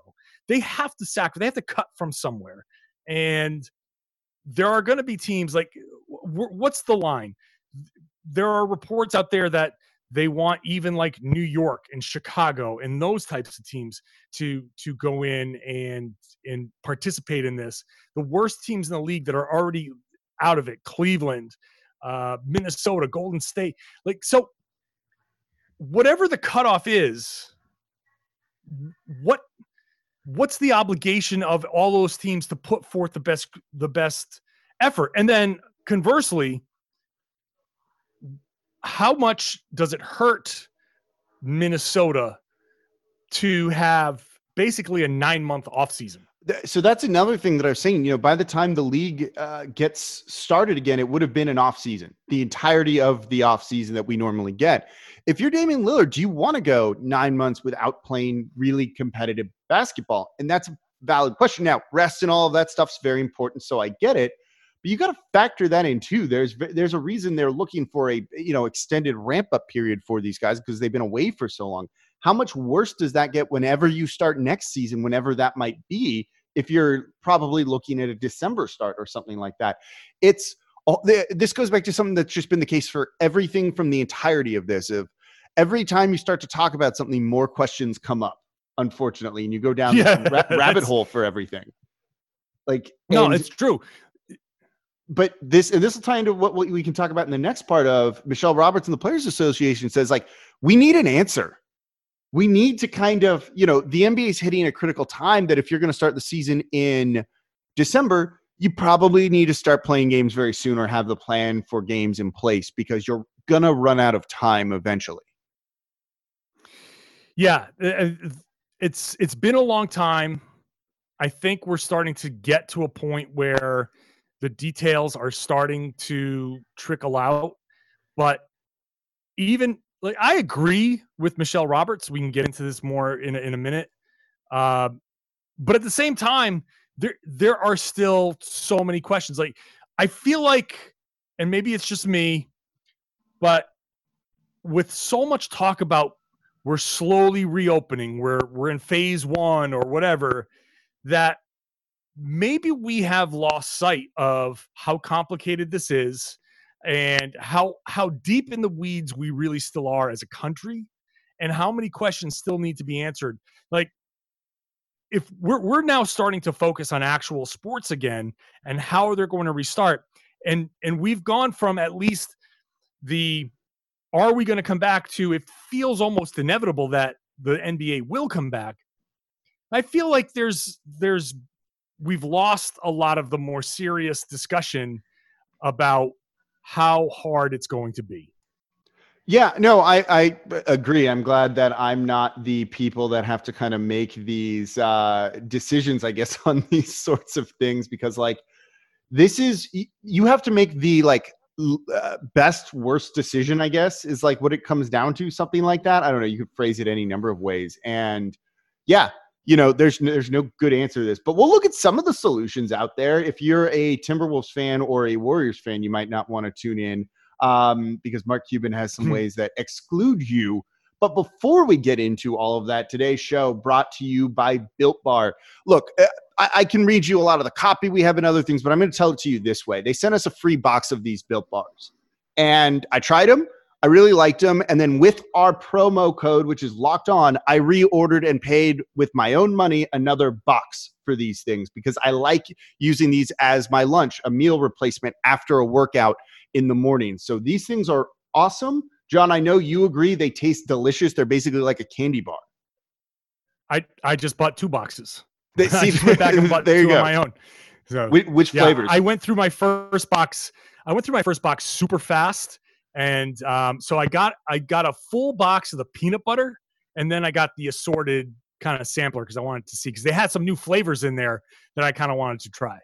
They 0.49 0.61
have 0.61 0.95
to 0.97 1.07
sack. 1.07 1.35
They 1.35 1.45
have 1.45 1.55
to 1.55 1.63
cut 1.63 1.87
from 1.95 2.13
somewhere. 2.13 2.65
And 3.09 3.69
there 4.47 4.69
are 4.69 4.83
going 4.83 4.99
to 4.99 5.05
be 5.05 5.17
teams 5.17 5.55
like, 5.55 5.73
what's 6.09 6.83
the 6.83 6.97
line? 6.97 7.35
There 8.25 8.49
are 8.49 8.67
reports 8.67 9.15
out 9.15 9.31
there 9.31 9.51
that 9.51 9.75
they 10.11 10.29
want 10.29 10.61
even 10.65 10.95
like 10.95 11.19
New 11.23 11.43
York 11.43 11.87
and 11.93 12.03
Chicago 12.03 12.79
and 12.79 13.03
those 13.03 13.25
types 13.25 13.59
of 13.59 13.67
teams 13.67 14.01
to 14.33 14.65
to 14.79 14.95
go 14.97 15.25
in 15.25 15.57
and 15.67 16.15
and 16.45 16.71
participate 16.85 17.45
in 17.45 17.57
this. 17.57 17.85
The 18.15 18.23
worst 18.23 18.65
teams 18.65 18.89
in 18.89 18.95
the 18.95 19.03
league 19.03 19.25
that 19.27 19.35
are 19.35 19.53
already 19.53 19.91
out 20.41 20.59
of 20.59 20.69
it, 20.69 20.79
Cleveland, 20.85 21.57
uh, 22.03 22.37
Minnesota, 22.47 23.09
Golden 23.09 23.41
State, 23.41 23.75
like 24.05 24.25
so. 24.25 24.49
Whatever 25.79 26.29
the 26.29 26.39
cutoff 26.39 26.87
is, 26.87 27.53
what 29.23 29.41
what's 30.25 30.59
the 30.59 30.73
obligation 30.73 31.43
of 31.43 31.65
all 31.67 31.93
those 31.93 32.17
teams 32.17 32.47
to 32.47 32.57
put 32.57 32.85
forth 32.85 33.13
the 33.13 33.21
best 33.21 33.49
the 33.75 33.89
best 33.89 34.41
effort 34.81 35.13
and 35.17 35.29
then 35.29 35.59
conversely 35.87 36.63
how 38.83 39.13
much 39.13 39.63
does 39.75 39.93
it 39.93 40.01
hurt 40.01 40.69
minnesota 41.43 42.39
to 43.31 43.69
have 43.69 44.25
basically 44.57 45.05
a 45.05 45.09
nine 45.09 45.45
month 45.45 45.69
off 45.69 45.93
season 45.93 46.27
so 46.65 46.81
that's 46.81 47.05
another 47.05 47.37
thing 47.37 47.57
that 47.57 47.65
I 47.65 47.71
was 47.71 47.81
saying. 47.81 48.05
You 48.05 48.13
know, 48.13 48.19
by 48.19 48.37
the 48.37 48.45
time 48.45 48.75
the 48.75 48.83
league 48.83 49.31
uh, 49.37 49.65
gets 49.75 50.25
started 50.33 50.77
again, 50.77 50.99
it 50.99 51.09
would 51.09 51.23
have 51.23 51.33
been 51.33 51.49
an 51.49 51.59
off 51.59 51.79
season, 51.79 52.15
the 52.29 52.43
entirety 52.43 53.01
of 53.01 53.29
the 53.31 53.43
off 53.43 53.65
season 53.65 53.95
that 53.95 54.07
we 54.07 54.17
normally 54.17 54.53
get. 54.53 54.91
If 55.27 55.41
you're 55.41 55.51
Damian 55.51 55.85
Lillard, 55.85 56.11
do 56.11 56.21
you 56.21 56.29
want 56.29 56.57
to 56.57 56.61
go 56.61 56.95
nine 57.01 57.37
months 57.37 57.65
without 57.65 58.05
playing 58.05 58.51
really 58.57 58.87
competitive 58.87 59.49
basketball? 59.69 60.31
And 60.39 60.49
that's 60.49 60.69
a 60.69 60.79
valid 61.03 61.37
question. 61.37 61.65
Now, 61.65 61.83
rest 61.93 62.23
and 62.23 62.31
all 62.31 62.47
of 62.47 62.53
that 62.55 62.71
stuff's 62.71 62.99
very 63.03 63.21
important, 63.21 63.63
so 63.63 63.81
I 63.81 63.91
get 64.01 64.17
it. 64.17 64.33
But 64.83 64.91
you 64.91 64.97
got 64.97 65.15
to 65.15 65.21
factor 65.33 65.67
that 65.69 65.87
in 65.87 65.99
too. 66.01 66.27
There's 66.27 66.57
there's 66.59 66.95
a 66.95 66.99
reason 66.99 67.37
they're 67.37 67.51
looking 67.51 67.87
for 67.87 68.11
a 68.11 68.27
you 68.33 68.53
know 68.53 68.67
extended 68.67 69.17
ramp 69.17 69.49
up 69.53 69.67
period 69.69 70.01
for 70.07 70.21
these 70.21 70.39
guys 70.39 70.61
because 70.61 70.79
they've 70.79 70.93
been 70.93 71.01
away 71.01 71.31
for 71.31 71.49
so 71.49 71.69
long. 71.69 71.89
How 72.21 72.33
much 72.33 72.55
worse 72.57 72.95
does 72.95 73.13
that 73.13 73.33
get 73.33 73.51
whenever 73.51 73.87
you 73.87 74.07
start 74.07 74.41
next 74.41 74.73
season, 74.73 75.03
whenever 75.03 75.35
that 75.35 75.57
might 75.57 75.77
be? 75.89 76.29
If 76.55 76.71
you're 76.71 77.09
probably 77.23 77.65
looking 77.65 78.01
at 78.01 78.09
a 78.09 78.15
December 78.15 78.69
start 78.69 78.97
or 78.99 79.07
something 79.07 79.39
like 79.39 79.55
that, 79.59 79.77
it's 80.23 80.55
all, 80.87 81.03
this 81.31 81.53
goes 81.53 81.71
back 81.71 81.85
to 81.85 81.93
something 81.93 82.15
that's 82.15 82.33
just 82.33 82.49
been 82.49 82.61
the 82.61 82.67
case 82.67 82.89
for 82.89 83.11
everything 83.21 83.73
from 83.73 83.91
the 83.91 84.01
entirety 84.01 84.55
of 84.55 84.67
this. 84.67 84.91
Of 84.91 85.09
every 85.57 85.85
time 85.85 86.13
you 86.13 86.19
start 86.19 86.41
to 86.43 86.47
talk 86.47 86.75
about 86.75 86.97
something, 86.97 87.25
more 87.25 87.49
questions 87.49 87.99
come 87.99 88.23
up, 88.23 88.39
unfortunately, 88.79 89.45
and 89.45 89.53
you 89.53 89.61
go 89.61 89.75
down 89.75 89.97
yeah, 89.97 90.27
ra- 90.29 90.57
rabbit 90.57 90.85
hole 90.85 91.05
for 91.05 91.25
everything. 91.25 91.65
Like, 92.67 92.93
no, 93.11 93.31
it's 93.31 93.49
true. 93.49 93.81
But 95.09 95.35
this, 95.43 95.71
and 95.71 95.83
this 95.83 95.95
will 95.95 96.03
tie 96.03 96.19
into 96.19 96.33
what 96.33 96.55
we 96.55 96.83
can 96.83 96.95
talk 96.95 97.11
about 97.11 97.27
in 97.27 97.31
the 97.31 97.39
next 97.39 97.63
part 97.63 97.87
of 97.87 98.25
Michelle 98.25 98.55
Roberts 98.55 98.89
and 98.89 98.93
the 98.93 98.99
Players 98.99 99.27
Association 99.27 99.91
says, 99.91 100.11
like, 100.11 100.27
we 100.63 100.77
need 100.77 100.97
an 100.97 101.07
answer. 101.07 101.61
We 102.33 102.47
need 102.49 102.79
to 102.81 102.89
kind 102.89 103.23
of, 103.23 103.51
you 103.55 103.67
know, 103.67 103.83
the 103.83 104.03
NBA 104.03 104.29
is 104.29 104.41
hitting 104.41 104.67
a 104.67 104.73
critical 104.73 105.05
time 105.05 105.47
that 105.49 105.59
if 105.59 105.71
you're 105.71 105.79
going 105.79 105.91
to 105.91 105.95
start 105.95 106.15
the 106.15 106.21
season 106.21 106.65
in 106.73 107.25
December, 107.77 108.41
you 108.59 108.71
probably 108.71 109.29
need 109.29 109.47
to 109.47 109.55
start 109.55 109.85
playing 109.85 110.09
games 110.09 110.33
very 110.33 110.55
soon 110.55 110.79
or 110.79 110.87
have 110.87 111.07
the 111.07 111.17
plan 111.17 111.63
for 111.69 111.83
games 111.83 112.19
in 112.19 112.33
place 112.33 112.71
because 112.71 113.07
you're 113.07 113.25
going 113.47 113.63
to 113.63 113.73
run 113.75 114.01
out 114.01 114.15
of 114.15 114.27
time 114.27 114.73
eventually. 114.73 115.23
Yeah, 117.37 117.67
it's 118.85 119.17
it's 119.19 119.35
been 119.35 119.55
a 119.55 119.61
long 119.61 119.89
time. 119.89 120.43
I 121.19 121.31
think 121.31 121.67
we're 121.67 121.79
starting 121.79 122.13
to 122.17 122.29
get 122.29 122.69
to 122.69 122.85
a 122.85 122.89
point 122.89 123.31
where 123.33 123.89
the 124.43 124.51
details 124.51 125.17
are 125.17 125.31
starting 125.31 125.95
to 125.95 126.59
trickle 126.77 127.17
out. 127.17 127.57
But 128.15 128.41
even 129.39 129.79
like 130.03 130.17
I 130.21 130.35
agree 130.35 131.03
with 131.17 131.39
Michelle 131.39 131.67
Roberts. 131.67 132.11
We 132.11 132.21
can 132.21 132.31
get 132.31 132.45
into 132.45 132.63
this 132.63 132.83
more 132.83 133.21
in 133.21 133.37
a, 133.37 133.39
in 133.39 133.55
a 133.55 133.57
minute. 133.57 133.91
Uh, 134.51 134.91
but 135.59 135.77
at 135.77 135.83
the 135.83 135.91
same 135.91 136.15
time, 136.15 136.63
there 136.99 137.15
there 137.25 137.57
are 137.57 137.79
still 137.79 138.37
so 138.43 138.81
many 138.81 139.01
questions. 139.01 139.39
Like 139.39 139.57
I 139.97 140.07
feel 140.07 140.43
like, 140.43 140.95
and 141.39 141.51
maybe 141.51 141.73
it's 141.73 141.87
just 141.87 142.07
me, 142.07 142.51
but 143.41 143.65
with 144.63 144.93
so 144.93 145.25
much 145.25 145.49
talk 145.49 145.81
about 145.81 146.19
we're 146.65 146.77
slowly 146.77 147.45
reopening 147.45 148.19
we're 148.19 148.45
we're 148.47 148.71
in 148.71 148.79
phase 148.79 149.25
one 149.25 149.73
or 149.73 149.83
whatever 149.83 150.49
that 151.05 151.39
maybe 152.17 152.71
we 152.71 153.03
have 153.03 153.35
lost 153.35 153.79
sight 153.79 154.09
of 154.17 154.67
how 154.75 154.99
complicated 154.99 155.71
this 155.71 155.91
is 155.91 156.39
and 156.85 157.35
how 157.41 157.75
how 157.87 158.11
deep 158.11 158.53
in 158.53 158.61
the 158.61 158.69
weeds 158.69 159.17
we 159.17 159.31
really 159.31 159.59
still 159.59 159.89
are 159.89 160.11
as 160.11 160.23
a 160.23 160.27
country 160.29 160.85
and 161.41 161.51
how 161.51 161.73
many 161.73 161.89
questions 161.89 162.37
still 162.37 162.59
need 162.59 162.77
to 162.77 162.85
be 162.85 163.01
answered. 163.01 163.39
Like 163.71 163.91
if 165.11 165.31
we're 165.41 165.61
we're 165.61 165.83
now 165.83 166.05
starting 166.05 166.41
to 166.43 166.53
focus 166.53 166.93
on 166.93 167.03
actual 167.03 167.47
sports 167.47 167.91
again 167.91 168.33
and 168.65 168.81
how 168.81 169.15
they're 169.15 169.27
going 169.27 169.47
to 169.47 169.53
restart 169.53 170.05
and 170.47 170.69
and 170.83 170.99
we've 171.01 171.25
gone 171.25 171.53
from 171.53 171.79
at 171.79 171.95
least 171.95 172.37
the 173.03 173.51
are 174.15 174.33
we 174.33 174.45
going 174.45 174.57
to 174.57 174.63
come 174.63 174.79
back 174.79 175.09
to 175.09 175.35
it 175.35 175.43
feels 175.71 176.01
almost 176.01 176.39
inevitable 176.39 176.89
that 176.89 177.17
the 177.43 177.57
NBA 177.59 178.07
will 178.09 178.29
come 178.29 178.49
back 178.49 178.77
I 179.75 179.83
feel 179.83 180.09
like 180.09 180.33
there's 180.33 180.79
there's 181.01 181.35
we've 181.99 182.23
lost 182.23 182.79
a 182.85 182.91
lot 182.91 183.19
of 183.19 183.29
the 183.31 183.39
more 183.39 183.61
serious 183.61 184.23
discussion 184.25 185.03
about 185.63 186.13
how 186.63 187.09
hard 187.09 187.53
it's 187.55 187.67
going 187.67 187.93
to 187.95 188.03
be. 188.03 188.31
Yeah, 189.27 189.53
no, 189.59 189.81
I, 189.81 190.05
I 190.09 190.37
agree. 190.67 191.09
I'm 191.09 191.23
glad 191.23 191.55
that 191.55 191.79
I'm 191.81 192.05
not 192.05 192.45
the 192.45 192.67
people 192.67 193.09
that 193.09 193.25
have 193.25 193.43
to 193.45 193.53
kind 193.53 193.73
of 193.73 193.81
make 193.81 194.15
these 194.15 194.77
uh, 194.77 195.41
decisions, 195.49 196.05
I 196.05 196.13
guess, 196.13 196.39
on 196.47 196.65
these 196.71 196.95
sorts 196.95 197.37
of 197.37 197.51
things 197.59 197.89
because, 197.89 198.17
like, 198.17 198.39
this 199.11 199.39
is 199.39 199.69
you 200.03 200.25
have 200.27 200.43
to 200.43 200.51
make 200.51 200.79
the 200.79 201.03
like 201.03 201.33
uh, 201.59 202.17
best 202.35 202.75
worst 202.75 203.15
decision. 203.15 203.61
I 203.61 203.69
guess 203.69 204.05
is 204.05 204.23
like 204.23 204.41
what 204.41 204.53
it 204.53 204.65
comes 204.65 204.89
down 204.89 205.15
to. 205.15 205.31
Something 205.31 205.63
like 205.63 205.83
that. 205.85 206.03
I 206.03 206.11
don't 206.11 206.21
know. 206.21 206.27
You 206.27 206.39
could 206.39 206.55
phrase 206.55 206.81
it 206.81 206.89
any 206.89 207.05
number 207.05 207.31
of 207.31 207.41
ways, 207.41 207.79
and 207.85 208.37
yeah, 208.87 209.11
you 209.47 209.57
know, 209.57 209.73
there's 209.73 209.99
there's 209.99 210.31
no 210.31 210.49
good 210.59 210.73
answer 210.73 211.01
to 211.01 211.07
this, 211.07 211.21
but 211.25 211.37
we'll 211.37 211.49
look 211.49 211.65
at 211.65 211.75
some 211.75 211.99
of 211.99 212.05
the 212.05 212.15
solutions 212.15 212.73
out 212.73 212.97
there. 212.97 213.23
If 213.23 213.43
you're 213.43 213.69
a 213.71 213.99
Timberwolves 213.99 214.51
fan 214.51 214.81
or 214.81 215.09
a 215.09 215.17
Warriors 215.17 215.61
fan, 215.61 215.83
you 215.83 215.91
might 215.91 216.09
not 216.09 216.31
want 216.31 216.47
to 216.47 216.53
tune 216.53 216.79
in 216.79 217.09
um, 217.41 218.01
because 218.03 218.27
Mark 218.27 218.49
Cuban 218.49 218.73
has 218.73 218.95
some 218.95 219.11
ways 219.11 219.35
that 219.35 219.53
exclude 219.57 220.29
you. 220.29 220.63
But 221.05 221.15
before 221.15 221.67
we 221.67 221.77
get 221.77 222.01
into 222.01 222.35
all 222.35 222.57
of 222.57 222.67
that, 222.69 222.89
today's 222.89 223.21
show 223.21 223.53
brought 223.53 223.93
to 223.99 224.07
you 224.07 224.27
by 224.27 224.57
Built 224.79 225.03
Bar. 225.03 225.35
Look, 225.67 225.91
uh, 225.99 226.07
I, 226.39 226.51
I 226.55 226.65
can 226.65 226.87
read 226.87 227.07
you 227.07 227.21
a 227.21 227.23
lot 227.23 227.41
of 227.41 227.45
the 227.45 227.51
copy 227.51 227.91
we 227.91 228.01
have 228.01 228.17
and 228.17 228.25
other 228.25 228.43
things, 228.43 228.63
but 228.63 228.73
I'm 228.73 228.79
going 228.79 228.91
to 228.91 228.97
tell 228.97 229.11
it 229.11 229.19
to 229.19 229.29
you 229.29 229.39
this 229.39 229.67
way. 229.67 229.83
They 229.83 229.93
sent 229.93 230.15
us 230.15 230.25
a 230.25 230.31
free 230.31 230.57
box 230.57 230.93
of 230.93 231.03
these 231.03 231.23
Built 231.23 231.51
Bars, 231.51 231.93
and 232.39 232.87
I 232.91 233.01
tried 233.01 233.29
them. 233.29 233.47
I 233.83 233.89
really 233.89 234.15
liked 234.15 234.41
them. 234.41 234.63
And 234.71 234.81
then 234.81 234.99
with 234.99 235.23
our 235.35 235.53
promo 235.53 236.17
code, 236.17 236.47
which 236.47 236.63
is 236.63 236.73
locked 236.73 237.11
on, 237.11 237.37
I 237.49 237.59
reordered 237.59 238.27
and 238.27 238.41
paid 238.41 238.81
with 238.97 239.11
my 239.13 239.35
own 239.35 239.55
money 239.55 239.87
another 239.93 240.31
box 240.31 240.95
for 241.05 241.15
these 241.15 241.43
things 241.43 241.69
because 241.69 241.99
I 242.03 242.13
like 242.13 242.47
using 242.79 243.11
these 243.11 243.31
as 243.41 243.71
my 243.71 243.83
lunch, 243.83 244.23
a 244.25 244.31
meal 244.31 244.59
replacement 244.59 245.17
after 245.27 245.59
a 245.59 245.67
workout 245.67 246.17
in 246.55 246.67
the 246.69 246.75
morning. 246.75 247.19
So 247.19 247.39
these 247.39 247.67
things 247.67 247.91
are 247.91 248.07
awesome. 248.35 248.85
John, 249.15 249.31
I 249.33 249.41
know 249.41 249.59
you 249.59 249.85
agree 249.85 250.15
they 250.15 250.31
taste 250.31 250.67
delicious. 250.67 251.13
They're 251.13 251.25
basically 251.25 251.61
like 251.61 251.81
a 251.81 251.85
candy 251.85 252.21
bar. 252.21 252.39
I 253.71 253.85
I 254.03 254.17
just 254.17 254.37
bought 254.37 254.57
two 254.57 254.69
boxes. 254.69 255.25
They, 255.57 255.69
see, 255.81 255.93
I 256.03 256.07
went 256.07 256.19
back 256.19 256.35
and 256.35 256.49
bought 256.51 256.65
there 256.65 256.83
you 256.83 256.89
go. 256.89 256.97
on 256.97 257.03
my 257.03 257.15
own. 257.15 257.33
So 257.87 258.09
which, 258.09 258.27
which 258.27 258.53
yeah, 258.53 258.65
flavors? 258.65 258.89
I 258.91 259.01
went 259.01 259.23
through 259.23 259.37
my 259.37 259.49
first 259.49 260.11
box. 260.11 260.53
I 260.87 260.93
went 260.93 261.07
through 261.07 261.15
my 261.15 261.23
first 261.23 261.43
box 261.43 261.65
super 261.65 261.99
fast 261.99 262.59
and 262.95 263.43
um, 263.43 263.81
so 263.81 263.99
I 263.99 264.07
got 264.07 264.35
I 264.49 264.59
got 264.59 264.87
a 264.89 264.93
full 264.93 265.33
box 265.33 265.73
of 265.73 265.79
the 265.79 265.85
peanut 265.85 266.23
butter, 266.25 266.59
and 266.97 267.11
then 267.11 267.25
I 267.25 267.31
got 267.31 267.51
the 267.57 267.69
assorted 267.69 268.35
kind 268.61 268.81
of 268.81 268.87
sampler 268.87 269.23
because 269.23 269.37
I 269.37 269.41
wanted 269.41 269.67
to 269.67 269.77
see 269.77 269.91
because 269.91 270.05
they 270.05 270.13
had 270.13 270.31
some 270.31 270.45
new 270.45 270.57
flavors 270.57 271.05
in 271.05 271.17
there 271.17 271.43
that 271.77 271.85
I 271.85 271.93
kind 271.93 272.11
of 272.11 272.19
wanted 272.19 272.41
to 272.41 272.51
try. 272.51 272.79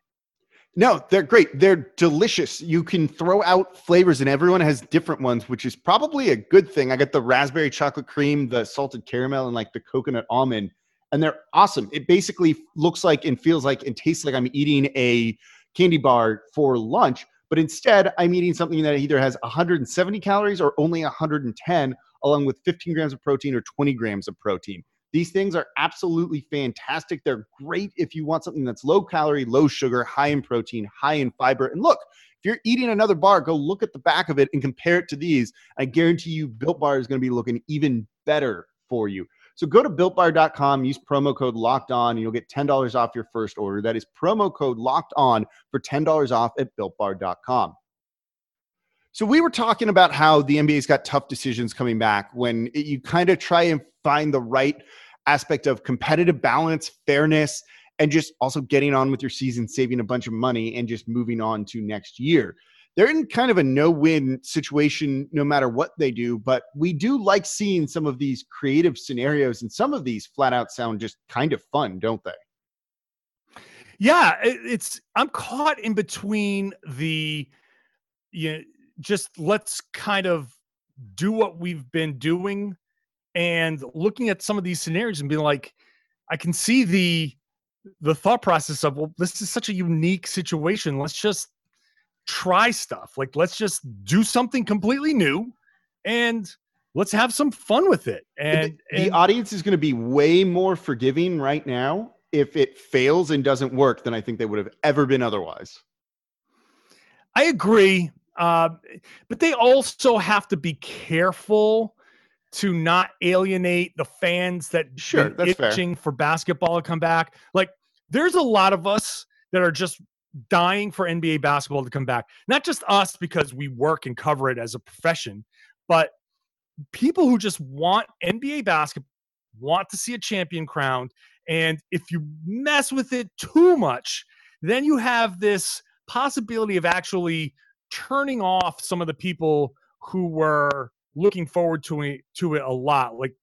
No, 0.77 1.05
they're 1.11 1.25
great. 1.25 1.59
They're 1.59 1.93
delicious. 1.97 2.61
You 2.61 2.85
can 2.85 3.09
throw 3.09 3.43
out 3.43 3.77
flavors, 3.77 4.21
and 4.21 4.31
everyone 4.31 4.61
has 4.61 4.83
different 4.83 5.21
ones, 5.21 5.49
which 5.49 5.65
is 5.65 5.75
probably 5.75 6.31
a 6.31 6.37
good 6.37 6.71
thing. 6.71 6.93
I 6.93 6.97
got 6.97 7.11
the 7.11 7.21
raspberry 7.21 7.71
chocolate 7.71 8.07
cream, 8.07 8.49
the 8.49 8.65
salted 8.65 9.05
caramel, 9.05 9.47
and 9.47 9.55
like 9.55 9.73
the 9.73 9.81
coconut 9.81 10.27
almond, 10.31 10.71
and 11.11 11.21
they're 11.21 11.41
awesome. 11.55 11.89
It 11.93 12.07
basically 12.07 12.57
looks 12.77 13.03
like 13.03 13.25
and 13.25 13.41
feels 13.41 13.65
like 13.65 13.83
and 13.85 13.97
tastes 13.97 14.25
like 14.25 14.35
I'm 14.35 14.49
eating 14.53 14.87
a 14.97 15.37
candy 15.75 15.99
bar 15.99 16.43
for 16.55 16.79
lunch, 16.79 17.27
but 17.49 17.59
instead, 17.59 18.13
I'm 18.17 18.33
eating 18.33 18.55
something 18.55 18.81
that 18.85 18.97
either 18.97 19.19
has 19.19 19.37
170 19.43 20.21
calories 20.21 20.61
or 20.61 20.73
only 20.79 21.03
110, 21.03 21.97
along 22.23 22.45
with 22.45 22.61
15 22.65 22.95
grams 22.95 23.13
of 23.13 23.21
protein 23.23 23.57
or 23.57 23.61
20 23.63 23.93
grams 23.95 24.29
of 24.29 24.39
protein. 24.39 24.85
These 25.13 25.31
things 25.33 25.55
are 25.55 25.67
absolutely 25.77 26.47
fantastic. 26.51 27.23
They're 27.25 27.47
great 27.61 27.93
if 27.97 28.15
you 28.15 28.25
want 28.25 28.45
something 28.45 28.65
that's 28.65 28.85
low 28.85 29.03
calorie, 29.03 29.45
low 29.45 29.67
sugar, 29.69 30.05
high 30.05 30.29
in 30.29 30.43
protein, 30.43 30.89
high 30.99 31.15
in 31.15 31.33
fiber. 31.33 31.67
And 31.67 31.83
look, 31.83 31.99
if 32.43 32.45
you're 32.45 32.61
eating 32.65 32.89
another 32.89 33.15
bar, 33.15 33.41
go 33.41 33.55
look 33.55 33.83
at 33.83 33.93
the 33.93 33.99
back 33.99 34.29
of 34.29 34.39
it 34.39 34.49
and 34.53 34.63
compare 34.63 34.99
it 34.99 35.09
to 35.09 35.17
these. 35.17 35.53
I 35.79 35.85
guarantee 35.85 36.31
you, 36.31 36.49
Built 36.49 36.81
Bar 36.81 36.99
is 36.99 37.07
going 37.07 37.21
to 37.21 37.25
be 37.25 37.31
looking 37.31 37.61
even 37.69 38.07
better 38.25 38.67
for 38.89 39.09
you. 39.09 39.27
So 39.57 39.67
go 39.67 39.83
to 39.83 39.91
builtbar.com, 39.91 40.85
use 40.87 40.99
promo 40.99 41.37
code 41.37 41.55
locked 41.55 41.91
on, 41.91 42.13
and 42.13 42.21
you'll 42.21 42.33
get 42.33 42.49
$10 42.49 42.95
off 42.95 43.11
your 43.15 43.27
first 43.31 43.59
order. 43.59 43.83
That 43.83 43.95
is 43.95 44.07
promo 44.19 44.51
code 44.55 44.79
locked 44.79 45.13
on 45.17 45.45
for 45.71 45.79
$10 45.81 46.31
off 46.31 46.53
at 46.59 46.75
builtbar.com. 46.79 47.75
So 49.13 49.27
we 49.27 49.41
were 49.41 49.51
talking 49.51 49.89
about 49.89 50.13
how 50.13 50.43
the 50.43 50.57
NBA's 50.57 50.87
got 50.87 51.05
tough 51.05 51.29
decisions 51.29 51.75
coming 51.75 51.99
back 51.99 52.31
when 52.33 52.71
you 52.75 53.01
kind 53.01 53.29
of 53.29 53.39
try 53.39 53.63
and 53.65 53.81
find 54.05 54.33
the 54.33 54.41
right 54.41 54.77
aspect 55.27 55.67
of 55.67 55.83
competitive 55.83 56.41
balance, 56.41 56.93
fairness, 57.07 57.63
and 57.99 58.11
just 58.11 58.33
also 58.41 58.61
getting 58.61 58.95
on 58.95 59.11
with 59.11 59.21
your 59.21 59.31
season, 59.31 59.69
saving 59.69 60.01
a 60.01 60.05
bunch 60.05 60.27
of 60.27 60.33
money, 60.33 60.77
and 60.77 60.89
just 60.89 61.09
moving 61.09 61.41
on 61.41 61.65
to 61.67 61.83
next 61.83 62.19
year. 62.21 62.57
They're 62.97 63.11
in 63.11 63.27
kind 63.27 63.51
of 63.51 63.59
a 63.59 63.65
no-win 63.65 64.41
situation 64.43 65.29
no 65.33 65.45
matter 65.45 65.69
what 65.69 65.93
they 65.99 66.11
do 66.11 66.39
but 66.39 66.65
we 66.75 66.93
do 66.93 67.23
like 67.23 67.47
seeing 67.47 67.87
some 67.87 68.05
of 68.05 68.19
these 68.19 68.45
creative 68.51 68.99
scenarios 68.99 69.63
and 69.63 69.73
some 69.73 69.95
of 69.95 70.05
these 70.05 70.27
flat 70.27 70.53
out 70.53 70.71
sound 70.71 71.01
just 71.01 71.17
kind 71.29 71.53
of 71.53 71.63
fun 71.73 71.99
don't 71.99 72.23
they? 72.25 72.33
Yeah 73.99 74.37
it's 74.43 75.01
i'm 75.15 75.29
caught 75.29 75.79
in 75.79 75.95
between 75.95 76.75
the 76.89 77.49
you 78.33 78.53
know, 78.53 78.61
just 79.01 79.39
let's 79.39 79.81
kind 79.93 80.27
of 80.27 80.55
do 81.15 81.33
what 81.33 81.59
we've 81.59 81.91
been 81.91 82.19
doing 82.19 82.77
and 83.35 83.83
looking 83.95 84.29
at 84.29 84.43
some 84.43 84.59
of 84.59 84.65
these 84.65 84.83
scenarios 84.83 85.21
and 85.21 85.29
being 85.29 85.41
like 85.41 85.73
i 86.31 86.37
can 86.37 86.53
see 86.53 86.85
the 86.85 87.33
the 88.01 88.15
thought 88.15 88.43
process 88.43 88.85
of 88.85 88.97
well 88.97 89.13
this 89.17 89.41
is 89.41 89.49
such 89.49 89.69
a 89.69 89.73
unique 89.73 90.27
situation 90.27 90.99
let's 90.99 91.19
just 91.19 91.49
try 92.27 92.71
stuff. 92.71 93.15
Like, 93.17 93.37
let's 93.37 93.57
just 93.57 93.83
do 94.05 94.23
something 94.23 94.65
completely 94.65 95.13
new 95.13 95.53
and 96.05 96.51
let's 96.95 97.13
have 97.13 97.33
some 97.33 97.51
fun 97.51 97.89
with 97.89 98.09
it. 98.09 98.27
And 98.39 98.79
the, 98.91 98.97
the 98.97 99.05
and, 99.07 99.15
audience 99.15 99.53
is 99.53 99.63
going 99.63 99.73
to 99.73 99.79
be 99.79 99.93
way 99.93 100.45
more 100.45 100.77
forgiving 100.77 101.41
right 101.41 101.67
now 101.67 102.15
if 102.33 102.57
it 102.57 102.79
fails 102.79 103.33
and 103.33 103.43
doesn't 103.43 103.75
work 103.75 104.05
than 104.05 104.15
I 104.15 104.21
think 104.21 104.39
they 104.39 104.47
would 104.47 104.59
have 104.59 104.73
ever 104.85 105.07
been 105.07 105.23
otherwise. 105.23 105.79
I 107.35 107.45
agree. 107.45 108.11
Uh, 108.41 108.71
but 109.29 109.39
they 109.39 109.53
also 109.53 110.17
have 110.17 110.49
to 110.49 110.57
be 110.57 110.73
careful 110.75 111.95
to 112.53 112.73
not 112.73 113.11
alienate 113.23 113.95
the 113.99 114.05
fans 114.05 114.71
that 114.71 114.87
sure 114.97 115.29
that's 115.29 115.61
itching 115.61 115.95
fair. 115.95 116.03
for 116.03 116.11
basketball 116.11 116.77
to 116.77 116.83
come 116.83 116.99
back. 116.99 117.35
Like, 117.53 117.69
there's 118.09 118.35
a 118.35 118.43
lot 118.43 118.73
of 118.73 118.87
us 118.87 119.27
that 119.53 119.61
are 119.61 119.71
just 119.71 120.01
dying 120.49 120.91
for 120.91 121.07
NBA 121.07 121.43
basketball 121.43 121.85
to 121.85 121.91
come 121.91 122.07
back. 122.07 122.25
Not 122.49 122.65
just 122.65 122.83
us 122.89 123.15
because 123.15 123.53
we 123.53 123.69
work 123.69 124.07
and 124.07 124.17
cover 124.17 124.49
it 124.49 124.59
as 124.59 124.75
a 124.75 124.79
profession, 124.79 125.45
but 125.87 126.11
people 126.93 127.29
who 127.29 127.37
just 127.37 127.61
want 127.61 128.07
NBA 128.25 128.65
basketball, 128.65 129.07
want 129.59 129.91
to 129.91 129.99
see 129.99 130.15
a 130.15 130.19
champion 130.19 130.67
crowned. 130.67 131.13
And 131.47 131.79
if 131.91 132.11
you 132.11 132.27
mess 132.47 132.91
with 132.91 133.13
it 133.13 133.29
too 133.37 133.77
much, 133.77 134.25
then 134.63 134.85
you 134.85 134.97
have 134.97 135.41
this 135.41 135.83
possibility 136.07 136.79
of 136.79 136.87
actually 136.87 137.55
turning 137.91 138.41
off 138.41 138.83
some 138.83 139.01
of 139.01 139.07
the 139.07 139.15
people 139.15 139.75
who 140.01 140.27
were 140.27 140.93
looking 141.15 141.47
forward 141.47 141.83
to 141.85 142.03
it 142.03 142.23
to 142.35 142.55
it 142.55 142.63
a 142.63 142.73
lot. 142.73 143.17
Like 143.17 143.35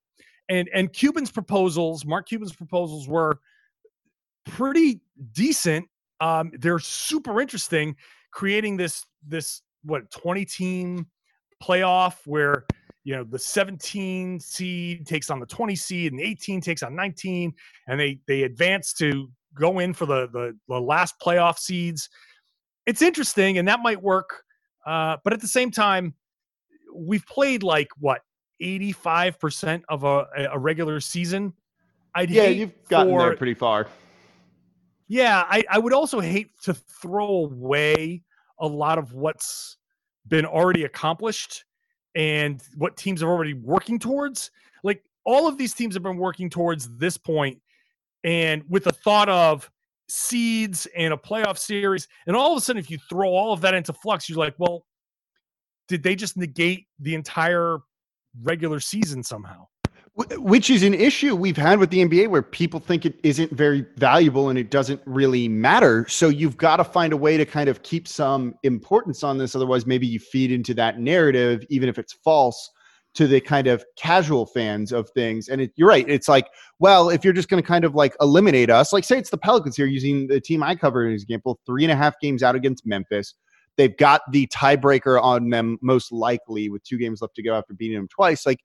and 0.50 0.70
and 0.74 0.92
Cuban's 0.92 1.32
proposals, 1.32 2.06
Mark 2.06 2.28
Cuban's 2.28 2.56
proposals 2.56 3.08
were 3.08 3.40
pretty 4.46 5.02
decent 5.34 5.88
um, 6.20 6.52
they're 6.60 6.80
super 6.80 7.42
interesting, 7.42 7.96
creating 8.32 8.78
this 8.78 9.06
this 9.28 9.62
what 9.84 10.10
20 10.12 10.46
team 10.46 11.08
playoff 11.64 12.18
where 12.26 12.66
you 13.04 13.16
know 13.16 13.24
the 13.24 13.40
17 13.40 14.40
seed 14.40 15.06
takes 15.06 15.30
on 15.30 15.40
the 15.40 15.46
20 15.46 15.76
seed 15.76 16.12
and 16.12 16.20
the 16.20 16.24
18 16.24 16.62
takes 16.62 16.84
on 16.84 16.96
19 16.96 17.54
and 17.88 18.00
they 18.00 18.20
they 18.28 18.44
advance 18.44 18.94
to 18.94 19.32
go 19.56 19.80
in 19.80 19.94
for 19.94 20.06
the 20.06 20.28
the, 20.30 20.58
the 20.68 20.80
last 20.80 21.16
playoff 21.20 21.58
seeds 21.58 22.10
it's 22.88 23.04
interesting 23.04 23.60
and 23.60 23.68
that 23.68 23.82
might 23.82 24.02
work 24.02 24.44
uh, 24.88 25.18
but 25.24 25.34
at 25.34 25.42
the 25.42 25.48
same 25.48 25.70
time 25.70 26.16
we've 26.96 27.26
played 27.28 27.62
like 27.62 27.90
what 28.00 28.22
85% 28.60 29.84
of 29.88 30.04
a, 30.04 30.26
a 30.52 30.58
regular 30.58 31.00
season 31.00 31.54
I'd 32.16 32.32
yeah 32.32 32.48
you've 32.48 32.74
gotten 32.90 33.14
for, 33.14 33.20
there 33.20 33.38
pretty 33.38 33.54
far 33.54 33.88
Yeah, 35.08 35.46
I, 35.48 35.64
I 35.70 35.80
would 35.80 35.94
also 35.94 36.20
hate 36.20 36.52
to 36.64 36.74
throw 36.74 37.46
away 37.46 38.24
a 38.60 38.68
lot 38.68 38.98
of 38.98 39.14
what's 39.14 39.78
been 40.28 40.46
already 40.46 40.84
accomplished 40.84 41.64
and 42.16 42.62
what 42.76 42.98
teams 42.98 43.24
are 43.24 43.30
already 43.30 43.54
working 43.54 44.00
towards. 44.00 44.52
Like 44.84 45.04
all 45.26 45.48
of 45.48 45.58
these 45.58 45.74
teams 45.74 45.96
have 45.96 46.04
been 46.04 46.18
working 46.18 46.50
towards 46.50 46.90
this 46.98 47.18
point, 47.18 47.62
and 48.24 48.64
with 48.68 48.84
the 48.84 48.92
thought 48.92 49.30
of 49.30 49.72
seeds 50.10 50.88
and 50.96 51.14
a 51.14 51.18
playoff 51.18 51.58
series, 51.58 52.08
and 52.26 52.36
all 52.36 52.54
of 52.54 52.58
a 52.58 52.62
sudden, 52.62 52.80
if 52.80 52.90
you 52.90 52.98
throw 53.10 53.30
all 53.30 53.54
of 53.54 53.62
that 53.62 53.74
into 53.74 53.94
flux, 53.94 54.30
you're 54.30 54.38
like, 54.38 54.56
well, 54.58 54.86
did 55.88 56.04
they 56.04 56.16
just 56.16 56.38
negate 56.38 56.88
the 57.00 57.16
entire 57.16 57.80
regular 58.44 58.80
season 58.80 59.24
somehow? 59.24 59.68
which 60.38 60.72
is 60.72 60.82
an 60.82 60.96
issue 60.96 61.36
we've 61.36 61.58
had 61.58 61.78
with 61.78 61.92
the 61.92 62.04
NBA 62.04 62.30
where 62.30 62.42
people 62.42 62.80
think 62.80 63.06
it 63.06 63.20
isn't 63.22 63.52
very 63.52 63.86
valuable 63.98 64.50
and 64.50 64.58
it 64.58 64.72
doesn't 64.72 65.00
really 65.06 65.48
matter. 65.48 66.08
So 66.10 66.30
you've 66.30 66.58
got 66.58 66.78
to 66.78 66.84
find 66.84 67.14
a 67.14 67.18
way 67.18 67.38
to 67.38 67.46
kind 67.46 67.70
of 67.70 67.84
keep 67.84 68.08
some 68.08 68.56
importance 68.64 69.24
on 69.24 69.38
this. 69.38 69.56
Otherwise, 69.56 69.86
maybe 69.86 70.08
you 70.08 70.20
feed 70.20 70.52
into 70.52 70.74
that 70.74 71.00
narrative, 71.00 71.64
even 71.70 71.88
if 71.88 72.00
it's 72.00 72.14
false, 72.14 72.72
to 73.18 73.26
the 73.26 73.42
kind 73.42 73.66
of 73.66 73.84
casual 73.96 74.46
fans 74.46 74.92
of 74.92 75.10
things. 75.10 75.50
And 75.50 75.60
it, 75.60 75.72
you're 75.76 75.90
right. 75.90 76.08
It's 76.08 76.28
like, 76.28 76.48
well, 76.78 77.10
if 77.10 77.24
you're 77.24 77.34
just 77.34 77.50
going 77.50 77.62
to 77.62 77.68
kind 77.68 77.84
of 77.84 77.96
like 77.96 78.16
eliminate 78.22 78.70
us, 78.70 78.94
like 78.94 79.04
say 79.04 79.18
it's 79.18 79.32
the 79.32 79.40
Pelicans 79.40 79.76
here, 79.76 79.88
using 79.88 80.28
the 80.28 80.40
team 80.40 80.62
I 80.62 80.76
covered 80.76 81.08
as 81.08 81.22
an 81.22 81.26
example, 81.26 81.60
three 81.66 81.84
and 81.84 81.92
a 81.92 81.96
half 81.96 82.20
games 82.20 82.44
out 82.44 82.54
against 82.54 82.86
Memphis. 82.86 83.34
They've 83.76 83.98
got 83.98 84.22
the 84.32 84.46
tiebreaker 84.48 85.20
on 85.20 85.50
them 85.50 85.80
most 85.82 86.12
likely 86.12 86.70
with 86.70 86.84
two 86.84 87.00
games 87.00 87.24
left 87.24 87.34
to 87.38 87.44
go 87.44 87.56
after 87.56 87.74
beating 87.74 87.98
them 87.98 88.08
twice. 88.08 88.46
Like, 88.46 88.60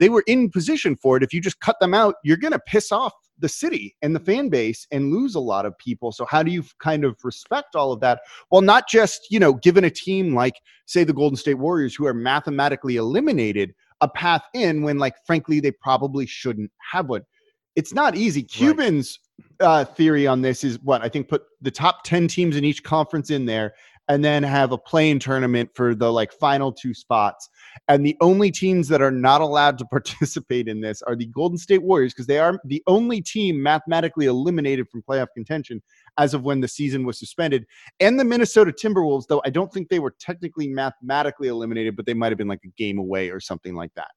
they 0.00 0.10
were 0.10 0.24
in 0.26 0.50
position 0.50 0.96
for 0.96 1.16
it. 1.16 1.22
If 1.22 1.32
you 1.32 1.40
just 1.40 1.60
cut 1.60 1.76
them 1.80 1.94
out, 1.94 2.16
you're 2.24 2.36
going 2.36 2.52
to 2.52 2.58
piss 2.58 2.92
off 2.92 3.14
the 3.38 3.48
city 3.48 3.96
and 4.02 4.14
the 4.14 4.20
fan 4.20 4.48
base 4.48 4.86
and 4.90 5.12
lose 5.12 5.34
a 5.34 5.40
lot 5.40 5.66
of 5.66 5.76
people. 5.78 6.12
So 6.12 6.26
how 6.26 6.42
do 6.42 6.50
you 6.50 6.64
kind 6.78 7.04
of 7.04 7.16
respect 7.24 7.74
all 7.74 7.92
of 7.92 8.00
that? 8.00 8.20
Well, 8.50 8.60
not 8.60 8.88
just, 8.88 9.28
you 9.30 9.38
know, 9.38 9.54
given 9.54 9.84
a 9.84 9.90
team 9.90 10.34
like 10.34 10.54
say 10.86 11.04
the 11.04 11.12
Golden 11.12 11.36
State 11.36 11.54
Warriors 11.54 11.94
who 11.94 12.06
are 12.06 12.14
mathematically 12.14 12.96
eliminated 12.96 13.74
a 14.04 14.08
path 14.08 14.42
in 14.52 14.82
when 14.82 14.98
like 14.98 15.14
frankly 15.26 15.58
they 15.60 15.72
probably 15.72 16.26
shouldn't 16.26 16.70
have 16.92 17.08
one. 17.08 17.22
It's 17.74 17.92
not 17.92 18.14
easy. 18.14 18.42
Cuban's 18.42 19.18
right. 19.60 19.66
uh, 19.66 19.84
theory 19.84 20.26
on 20.26 20.42
this 20.42 20.62
is 20.62 20.78
what 20.80 21.02
I 21.02 21.08
think 21.08 21.28
put 21.28 21.42
the 21.60 21.70
top 21.70 22.04
10 22.04 22.28
teams 22.28 22.56
in 22.56 22.64
each 22.64 22.84
conference 22.84 23.30
in 23.30 23.46
there 23.46 23.74
and 24.08 24.24
then 24.24 24.42
have 24.42 24.72
a 24.72 24.78
play-in 24.78 25.18
tournament 25.18 25.70
for 25.74 25.94
the 25.94 26.12
like 26.12 26.32
final 26.32 26.72
two 26.72 26.92
spots. 26.92 27.48
And 27.88 28.04
the 28.04 28.16
only 28.20 28.50
teams 28.50 28.88
that 28.88 29.00
are 29.00 29.10
not 29.10 29.40
allowed 29.40 29.78
to 29.78 29.84
participate 29.90 30.68
in 30.68 30.80
this 30.80 31.02
are 31.02 31.16
the 31.16 31.26
Golden 31.26 31.58
State 31.58 31.82
Warriors 31.82 32.12
because 32.12 32.26
they 32.26 32.38
are 32.38 32.58
the 32.64 32.82
only 32.86 33.20
team 33.20 33.62
mathematically 33.62 34.26
eliminated 34.26 34.88
from 34.90 35.02
playoff 35.02 35.28
contention 35.34 35.82
as 36.18 36.34
of 36.34 36.44
when 36.44 36.60
the 36.60 36.68
season 36.68 37.04
was 37.04 37.18
suspended. 37.18 37.66
And 38.00 38.18
the 38.18 38.24
Minnesota 38.24 38.72
Timberwolves, 38.72 39.26
though 39.28 39.42
I 39.44 39.50
don't 39.50 39.72
think 39.72 39.88
they 39.88 39.98
were 39.98 40.14
technically 40.20 40.68
mathematically 40.68 41.48
eliminated, 41.48 41.96
but 41.96 42.06
they 42.06 42.14
might 42.14 42.30
have 42.30 42.38
been 42.38 42.48
like 42.48 42.64
a 42.64 42.72
game 42.76 42.98
away 42.98 43.30
or 43.30 43.40
something 43.40 43.74
like 43.74 43.94
that. 43.94 44.10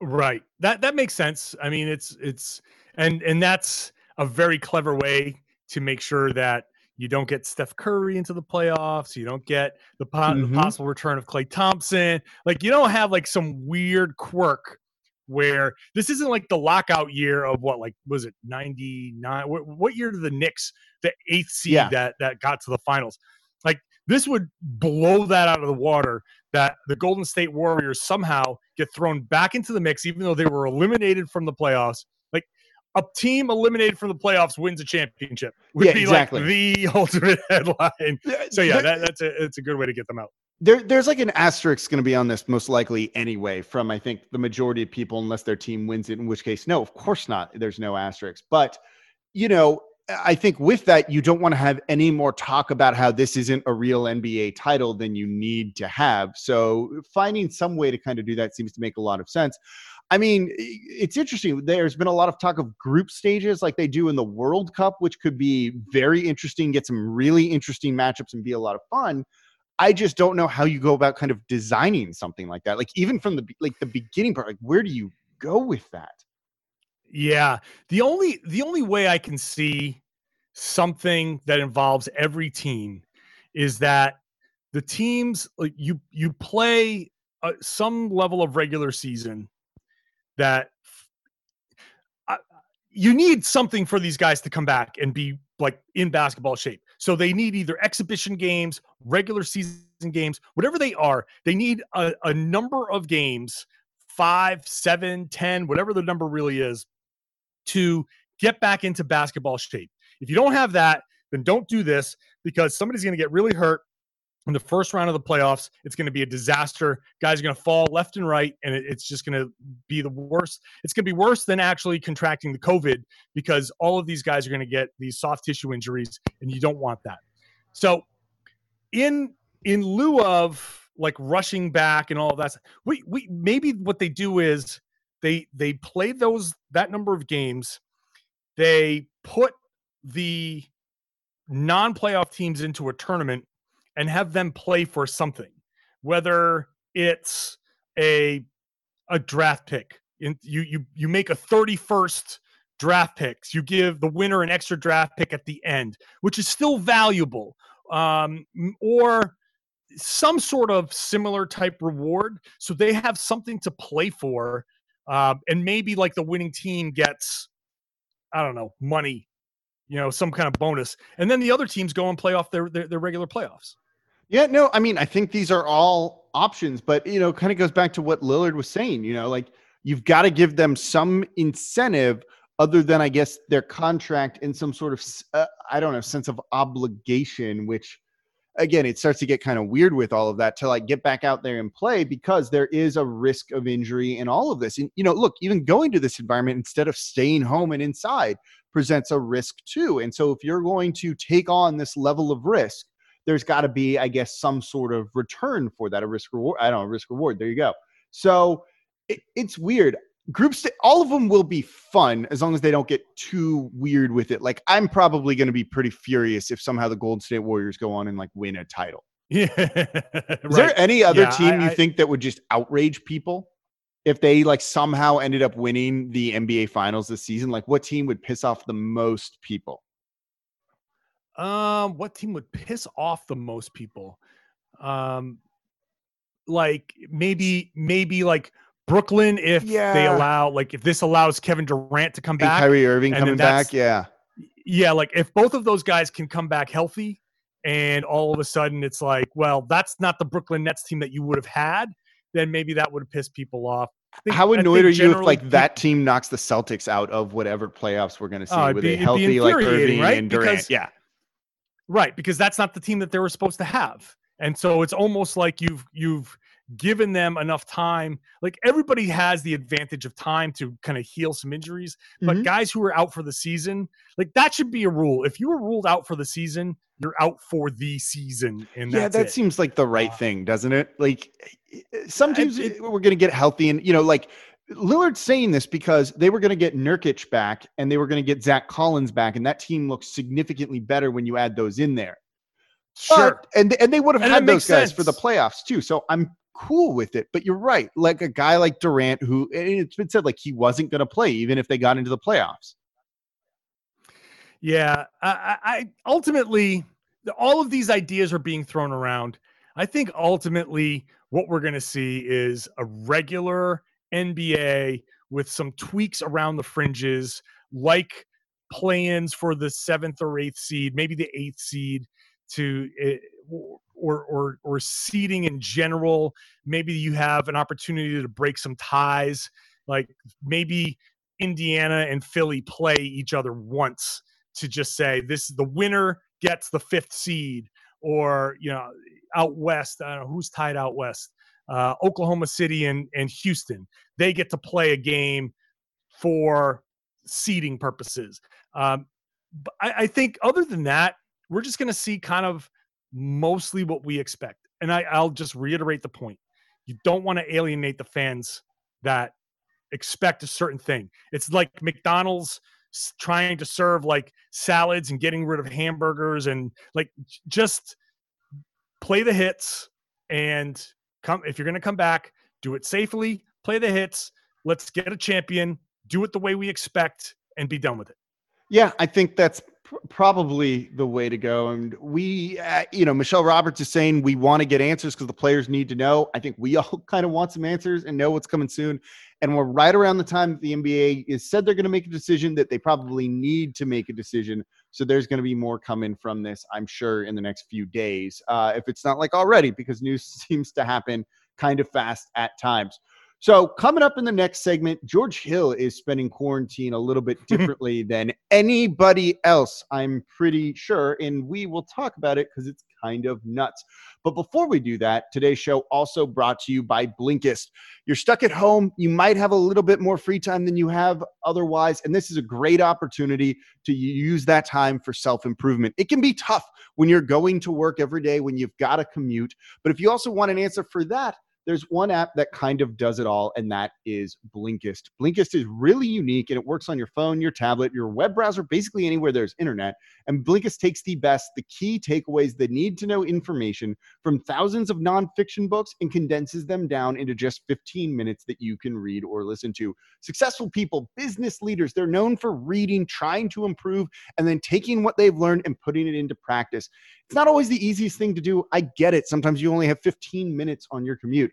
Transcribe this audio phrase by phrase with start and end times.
[0.00, 0.42] Right.
[0.60, 1.54] That that makes sense.
[1.62, 2.60] I mean, it's it's
[2.96, 6.66] and and that's a very clever way to make sure that
[6.98, 9.16] you don't get Steph Curry into the playoffs.
[9.16, 10.52] You don't get the, po- mm-hmm.
[10.52, 12.20] the possible return of Klay Thompson.
[12.44, 14.78] Like you don't have like some weird quirk
[15.26, 19.96] where this isn't like the lockout year of what like was it 99 what, what
[19.96, 20.72] year did the Knicks
[21.02, 21.88] the eighth seed yeah.
[21.88, 23.18] that that got to the finals
[23.64, 28.56] like this would blow that out of the water that the Golden State Warriors somehow
[28.76, 32.04] get thrown back into the mix even though they were eliminated from the playoffs
[32.96, 36.40] a team eliminated from the playoffs wins a championship would yeah, be exactly.
[36.40, 38.18] like the ultimate headline.
[38.50, 40.30] So yeah, that, that's a it's a good way to get them out.
[40.60, 43.98] There, there's like an asterisk going to be on this most likely anyway from I
[43.98, 46.18] think the majority of people, unless their team wins it.
[46.18, 47.50] In which case, no, of course not.
[47.54, 48.44] There's no asterisk.
[48.50, 48.78] But
[49.34, 52.94] you know, I think with that, you don't want to have any more talk about
[52.94, 56.30] how this isn't a real NBA title than you need to have.
[56.36, 59.28] So finding some way to kind of do that seems to make a lot of
[59.28, 59.58] sense.
[60.10, 61.64] I mean, it's interesting.
[61.64, 64.74] There's been a lot of talk of group stages like they do in the World
[64.74, 68.76] Cup, which could be very interesting, get some really interesting matchups and be a lot
[68.76, 69.24] of fun.
[69.78, 72.78] I just don't know how you go about kind of designing something like that.
[72.78, 76.14] Like even from the like the beginning part, like where do you go with that?
[77.10, 77.58] Yeah.
[77.88, 80.02] The only the only way I can see
[80.52, 83.02] something that involves every team
[83.54, 84.20] is that
[84.72, 87.10] the teams you you play
[87.42, 89.48] uh, some level of regular season
[90.36, 90.70] that
[92.90, 96.80] you need something for these guys to come back and be like in basketball shape.
[96.96, 101.26] So they need either exhibition games, regular season games, whatever they are.
[101.44, 103.66] They need a, a number of games,
[104.08, 106.86] five, seven, ten, whatever the number really is,
[107.66, 108.06] to
[108.38, 109.90] get back into basketball shape.
[110.22, 113.54] If you don't have that, then don't do this because somebody's going to get really
[113.54, 113.82] hurt
[114.46, 117.00] in the first round of the playoffs, it's going to be a disaster.
[117.20, 119.52] Guys are going to fall left and right, and it's just going to
[119.88, 120.62] be the worst.
[120.84, 123.02] It's going to be worse than actually contracting the COVID
[123.34, 126.60] because all of these guys are going to get these soft tissue injuries, and you
[126.60, 127.18] don't want that.
[127.72, 128.02] So,
[128.92, 132.52] in in lieu of like rushing back and all of that,
[132.84, 134.80] we we maybe what they do is
[135.22, 137.80] they they play those that number of games,
[138.56, 139.52] they put
[140.04, 140.62] the
[141.48, 143.44] non-playoff teams into a tournament
[143.96, 145.50] and have them play for something,
[146.02, 147.58] whether it's
[147.98, 148.44] a
[149.10, 150.00] a draft pick.
[150.18, 152.38] You you you make a 31st
[152.78, 153.54] draft picks.
[153.54, 157.56] You give the winner an extra draft pick at the end, which is still valuable.
[157.90, 158.44] Um,
[158.80, 159.36] or
[159.96, 164.64] some sort of similar type reward so they have something to play for
[165.08, 167.48] uh, and maybe like the winning team gets
[168.32, 169.26] i don't know money
[169.88, 172.50] you know some kind of bonus and then the other teams go and play off
[172.50, 173.76] their, their, their regular playoffs
[174.28, 177.58] yeah, no, I mean, I think these are all options, but you know, kind of
[177.58, 179.04] goes back to what Lillard was saying.
[179.04, 179.48] You know, like
[179.84, 182.24] you've got to give them some incentive
[182.58, 186.26] other than, I guess, their contract and some sort of, uh, I don't know, sense
[186.26, 187.66] of obligation.
[187.66, 188.00] Which,
[188.58, 191.04] again, it starts to get kind of weird with all of that to like get
[191.04, 194.58] back out there and play because there is a risk of injury in all of
[194.58, 194.78] this.
[194.78, 198.38] And you know, look, even going to this environment instead of staying home and inside
[198.72, 200.00] presents a risk too.
[200.00, 202.86] And so if you're going to take on this level of risk,
[203.26, 206.58] there's got to be, I guess, some sort of return for that, a risk reward.
[206.60, 207.38] I don't know, risk reward.
[207.38, 207.74] There you go.
[208.12, 208.64] So
[209.08, 209.96] it, it's weird.
[210.32, 214.10] Groups, all of them will be fun as long as they don't get too weird
[214.10, 214.42] with it.
[214.42, 217.92] Like I'm probably going to be pretty furious if somehow the Golden State Warriors go
[217.92, 219.04] on and like win a title.
[219.28, 219.48] Yeah.
[219.58, 223.48] Is there any other yeah, team I, you I, think that would just outrage people
[224.04, 227.50] if they like somehow ended up winning the NBA Finals this season?
[227.50, 229.82] Like, what team would piss off the most people?
[231.38, 234.18] Um, what team would piss off the most people?
[234.80, 235.38] Um,
[236.46, 238.52] like maybe maybe like
[238.86, 239.92] Brooklyn if yeah.
[239.92, 243.36] they allow like if this allows Kevin Durant to come and back, Kyrie Irving coming
[243.36, 244.06] back, yeah,
[244.64, 244.92] yeah.
[244.92, 247.20] Like if both of those guys can come back healthy,
[247.64, 251.12] and all of a sudden it's like, well, that's not the Brooklyn Nets team that
[251.12, 251.90] you would have had,
[252.32, 253.90] then maybe that would have pissed people off.
[254.24, 257.68] Think, How annoyed are you if like that team knocks the Celtics out of whatever
[257.68, 260.16] playoffs we're going to see uh, with be, a healthy like Irving right?
[260.16, 260.50] and Durant?
[260.50, 260.88] Because, yeah,
[261.88, 262.14] right.
[262.16, 265.36] Because that's not the team that they were supposed to have, and so it's almost
[265.36, 266.36] like you've you've
[266.76, 268.18] given them enough time.
[268.42, 272.42] Like everybody has the advantage of time to kind of heal some injuries, but mm-hmm.
[272.42, 275.24] guys who are out for the season, like that should be a rule.
[275.24, 278.66] If you were ruled out for the season, you're out for the season.
[278.74, 279.30] And yeah, that it.
[279.30, 280.90] seems like the right uh, thing, doesn't it?
[280.98, 281.30] Like
[282.08, 284.28] sometimes it, we're going to get healthy and, you know, like
[284.70, 288.22] Lillard's saying this because they were going to get Nurkic back and they were going
[288.22, 291.78] to get Zach Collins back, and that team looks significantly better when you add those
[291.78, 292.16] in there.
[292.96, 293.40] Sure.
[293.42, 294.92] But, and and they would have and had those guys sense.
[294.92, 295.80] for the playoffs too.
[295.80, 297.28] So I'm cool with it.
[297.32, 297.90] But you're right.
[297.94, 301.30] Like a guy like Durant, who it's been said like he wasn't going to play
[301.30, 302.74] even if they got into the playoffs.
[304.60, 306.84] Yeah, I, I ultimately
[307.38, 309.38] all of these ideas are being thrown around.
[309.76, 313.82] I think ultimately what we're going to see is a regular
[314.14, 317.42] NBA with some tweaks around the fringes,
[317.72, 318.26] like
[318.72, 322.06] plans for the seventh or eighth seed, maybe the eighth seed
[322.48, 323.16] to eh,
[323.94, 326.34] or or or seating in general.
[326.64, 329.50] Maybe you have an opportunity to break some ties.
[329.88, 330.08] Like
[330.44, 330.98] maybe
[331.40, 334.22] Indiana and Philly play each other once
[334.56, 337.68] to just say this the winner gets the fifth seed,
[338.00, 338.90] or you know
[339.34, 340.02] out west.
[340.02, 341.32] I don't know who's tied out west.
[341.68, 343.86] Uh, Oklahoma City and and Houston.
[344.18, 345.52] They get to play a game
[346.20, 346.82] for
[347.26, 348.40] seeding purposes.
[348.74, 349.06] Um,
[349.62, 351.16] but I, I think other than that,
[351.50, 352.70] we're just going to see kind of
[353.12, 354.68] mostly what we expect.
[354.80, 356.38] And I, I'll just reiterate the point.
[356.86, 358.62] You don't want to alienate the fans
[359.02, 359.32] that
[359.92, 361.10] expect a certain thing.
[361.32, 362.60] It's like McDonald's
[363.18, 367.10] trying to serve like salads and getting rid of hamburgers and like
[367.48, 367.96] just
[369.00, 369.88] play the hits
[370.30, 370.86] and
[371.26, 374.32] come if you're going to come back, do it safely, play the hits,
[374.64, 378.16] let's get a champion, do it the way we expect and be done with it.
[378.70, 381.68] Yeah, I think that's pr- probably the way to go.
[381.68, 385.26] And we, uh, you know, Michelle Roberts is saying we want to get answers because
[385.26, 386.30] the players need to know.
[386.34, 389.00] I think we all kind of want some answers and know what's coming soon.
[389.42, 392.06] And we're right around the time that the NBA is said they're going to make
[392.06, 394.64] a decision that they probably need to make a decision.
[394.96, 397.84] So there's going to be more coming from this, I'm sure, in the next few
[397.84, 398.40] days.
[398.48, 401.26] Uh, if it's not like already, because news seems to happen
[401.58, 402.98] kind of fast at times.
[403.38, 407.36] So, coming up in the next segment, George Hill is spending quarantine a little bit
[407.46, 411.18] differently than anybody else, I'm pretty sure.
[411.20, 413.84] And we will talk about it because it's kind of nuts.
[414.24, 417.68] But before we do that, today's show also brought to you by Blinkist.
[418.06, 420.88] You're stuck at home, you might have a little bit more free time than you
[420.88, 422.00] have otherwise.
[422.04, 425.94] And this is a great opportunity to use that time for self improvement.
[425.96, 426.64] It can be tough
[426.96, 429.54] when you're going to work every day, when you've got to commute.
[429.82, 432.96] But if you also want an answer for that, there's one app that kind of
[432.96, 435.10] does it all, and that is Blinkist.
[435.20, 438.62] Blinkist is really unique and it works on your phone, your tablet, your web browser,
[438.62, 439.94] basically anywhere there's internet.
[440.28, 444.90] And Blinkist takes the best, the key takeaways, the need to know information from thousands
[444.90, 449.24] of nonfiction books and condenses them down into just 15 minutes that you can read
[449.24, 449.94] or listen to.
[450.20, 454.06] Successful people, business leaders, they're known for reading, trying to improve,
[454.38, 456.88] and then taking what they've learned and putting it into practice.
[457.28, 458.64] It's not always the easiest thing to do.
[458.72, 459.26] I get it.
[459.26, 461.52] Sometimes you only have 15 minutes on your commute,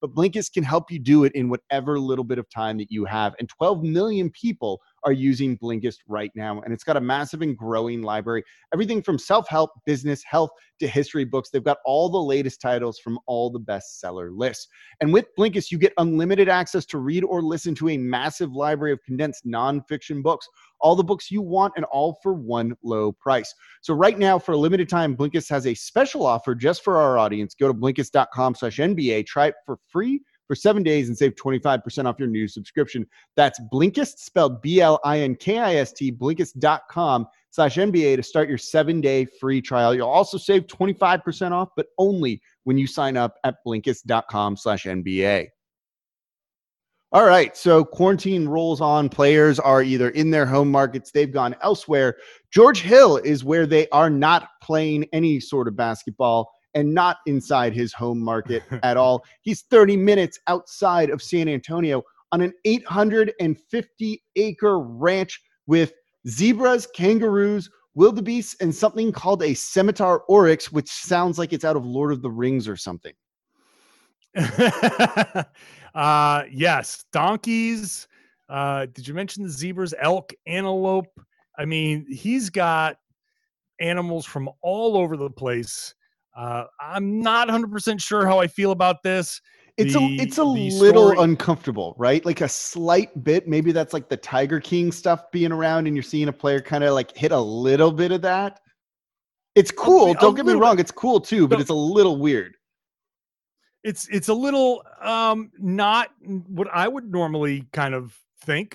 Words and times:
but 0.00 0.14
Blinkist 0.14 0.52
can 0.52 0.64
help 0.64 0.90
you 0.90 0.98
do 0.98 1.24
it 1.24 1.32
in 1.34 1.48
whatever 1.48 1.98
little 1.98 2.24
bit 2.24 2.38
of 2.38 2.48
time 2.50 2.78
that 2.78 2.90
you 2.90 3.04
have. 3.04 3.34
And 3.38 3.48
12 3.48 3.82
million 3.82 4.30
people 4.30 4.80
are 5.04 5.12
using 5.12 5.58
Blinkist 5.58 5.98
right 6.06 6.30
now. 6.34 6.60
And 6.60 6.72
it's 6.72 6.84
got 6.84 6.96
a 6.96 7.00
massive 7.00 7.42
and 7.42 7.56
growing 7.56 8.02
library, 8.02 8.42
everything 8.72 9.02
from 9.02 9.18
self 9.18 9.48
help, 9.48 9.70
business, 9.86 10.22
health 10.24 10.50
to 10.80 10.86
history 10.86 11.24
books. 11.24 11.50
They've 11.50 11.62
got 11.62 11.78
all 11.84 12.08
the 12.08 12.18
latest 12.18 12.60
titles 12.60 12.98
from 12.98 13.18
all 13.26 13.50
the 13.50 13.60
bestseller 13.60 14.30
lists. 14.36 14.68
And 15.00 15.12
with 15.12 15.26
Blinkist, 15.38 15.70
you 15.70 15.78
get 15.78 15.92
unlimited 15.98 16.48
access 16.48 16.84
to 16.86 16.98
read 16.98 17.24
or 17.24 17.42
listen 17.42 17.74
to 17.76 17.90
a 17.90 17.98
massive 17.98 18.52
library 18.52 18.92
of 18.92 19.02
condensed 19.04 19.46
nonfiction 19.46 20.22
books 20.22 20.48
all 20.80 20.96
the 20.96 21.04
books 21.04 21.30
you 21.30 21.42
want 21.42 21.74
and 21.76 21.84
all 21.86 22.18
for 22.22 22.32
one 22.32 22.74
low 22.82 23.12
price. 23.12 23.54
So 23.82 23.94
right 23.94 24.18
now, 24.18 24.38
for 24.38 24.52
a 24.52 24.56
limited 24.56 24.88
time, 24.88 25.16
Blinkist 25.16 25.48
has 25.50 25.66
a 25.66 25.74
special 25.74 26.24
offer 26.26 26.54
just 26.54 26.84
for 26.84 26.96
our 26.98 27.18
audience. 27.18 27.54
Go 27.54 27.68
to 27.68 27.74
Blinkist.com 27.74 28.54
slash 28.54 28.78
NBA. 28.78 29.26
Try 29.26 29.48
it 29.48 29.54
for 29.64 29.78
free 29.90 30.20
for 30.46 30.54
seven 30.54 30.82
days 30.82 31.08
and 31.08 31.16
save 31.16 31.34
25% 31.34 32.06
off 32.06 32.18
your 32.18 32.28
new 32.28 32.48
subscription. 32.48 33.06
That's 33.36 33.60
Blinkist, 33.72 34.18
spelled 34.18 34.62
B 34.62 34.80
L 34.80 34.98
I 35.04 35.20
N 35.20 35.36
K 35.36 35.58
I 35.58 35.76
S 35.76 35.92
T, 35.92 36.10
blinkist.com 36.10 37.26
slash 37.50 37.76
NBA 37.76 38.16
to 38.16 38.22
start 38.22 38.48
your 38.48 38.58
seven 38.58 39.00
day 39.00 39.24
free 39.24 39.60
trial. 39.60 39.94
You'll 39.94 40.08
also 40.08 40.38
save 40.38 40.66
25% 40.66 41.52
off, 41.52 41.68
but 41.76 41.86
only 41.98 42.40
when 42.64 42.78
you 42.78 42.86
sign 42.86 43.16
up 43.16 43.36
at 43.44 43.56
blinkist.com 43.66 44.56
slash 44.56 44.84
NBA. 44.84 45.48
All 47.10 47.24
right. 47.24 47.56
So 47.56 47.84
quarantine 47.84 48.46
rolls 48.46 48.82
on. 48.82 49.08
Players 49.08 49.58
are 49.58 49.82
either 49.82 50.10
in 50.10 50.30
their 50.30 50.44
home 50.44 50.70
markets, 50.70 51.10
they've 51.10 51.32
gone 51.32 51.56
elsewhere. 51.62 52.16
George 52.50 52.82
Hill 52.82 53.16
is 53.16 53.44
where 53.44 53.66
they 53.66 53.88
are 53.88 54.10
not 54.10 54.50
playing 54.62 55.06
any 55.14 55.40
sort 55.40 55.68
of 55.68 55.76
basketball 55.76 56.50
and 56.74 56.92
not 56.92 57.18
inside 57.26 57.72
his 57.72 57.92
home 57.92 58.18
market 58.18 58.62
at 58.82 58.96
all. 58.96 59.24
He's 59.42 59.62
30 59.62 59.96
minutes 59.96 60.38
outside 60.46 61.10
of 61.10 61.22
San 61.22 61.48
Antonio 61.48 62.02
on 62.32 62.40
an 62.40 62.52
850 62.64 64.22
acre 64.36 64.78
ranch 64.80 65.40
with 65.66 65.92
zebras, 66.28 66.86
kangaroos, 66.94 67.70
wildebeests, 67.94 68.56
and 68.60 68.74
something 68.74 69.12
called 69.12 69.42
a 69.42 69.54
scimitar 69.54 70.22
oryx, 70.28 70.70
which 70.70 70.88
sounds 70.88 71.38
like 71.38 71.52
it's 71.52 71.64
out 71.64 71.76
of 71.76 71.84
Lord 71.84 72.12
of 72.12 72.22
the 72.22 72.30
Rings 72.30 72.68
or 72.68 72.76
something. 72.76 73.14
uh 75.94 76.42
yes, 76.50 77.04
donkeys. 77.12 78.06
Uh 78.48 78.86
did 78.86 79.08
you 79.08 79.14
mention 79.14 79.42
the 79.42 79.48
zebras, 79.48 79.94
elk, 80.00 80.32
antelope? 80.46 81.20
I 81.58 81.64
mean, 81.64 82.06
he's 82.08 82.50
got 82.50 82.98
animals 83.80 84.26
from 84.26 84.48
all 84.60 84.96
over 84.96 85.16
the 85.16 85.30
place. 85.30 85.94
Uh 86.38 86.64
I'm 86.80 87.20
not 87.20 87.48
100% 87.48 88.00
sure 88.00 88.26
how 88.26 88.38
I 88.38 88.46
feel 88.46 88.70
about 88.70 89.02
this. 89.02 89.40
It's 89.76 89.92
The- 89.94 90.00
a 90.00 90.22
it's 90.22 90.38
a 90.38 90.44
little 90.44 91.10
story- 91.10 91.18
uncomfortable, 91.18 91.94
right? 91.98 92.24
Like 92.24 92.40
a 92.40 92.48
slight 92.48 93.24
bit. 93.24 93.48
Maybe 93.48 93.72
that's 93.72 93.92
like 93.92 94.08
the 94.08 94.16
Tiger 94.16 94.60
King 94.60 94.92
stuff 94.92 95.30
being 95.32 95.52
around, 95.52 95.86
and 95.86 95.96
you're 95.96 96.02
seeing 96.02 96.28
a 96.28 96.32
player 96.32 96.60
kind 96.60 96.84
of 96.84 96.94
like 96.94 97.16
hit 97.16 97.32
a 97.32 97.40
little 97.40 97.92
bit 97.92 98.12
of 98.12 98.22
that. 98.22 98.60
It's 99.54 99.70
cool. 99.72 100.14
Don't 100.14 100.34
get 100.36 100.46
me 100.46 100.52
wrong. 100.54 100.76
bit. 100.76 100.82
It's 100.82 100.90
cool 100.92 101.20
too, 101.20 101.48
but 101.48 101.56
No. 101.56 101.60
it's 101.60 101.70
a 101.70 101.74
little 101.74 102.16
weird. 102.18 102.54
it's 103.84 104.08
it's 104.08 104.28
a 104.28 104.34
little 104.34 104.82
um 105.00 105.50
not 105.58 106.08
what 106.48 106.68
I 106.72 106.88
would 106.88 107.10
normally 107.10 107.64
kind 107.72 107.94
of 107.94 108.16
think. 108.44 108.74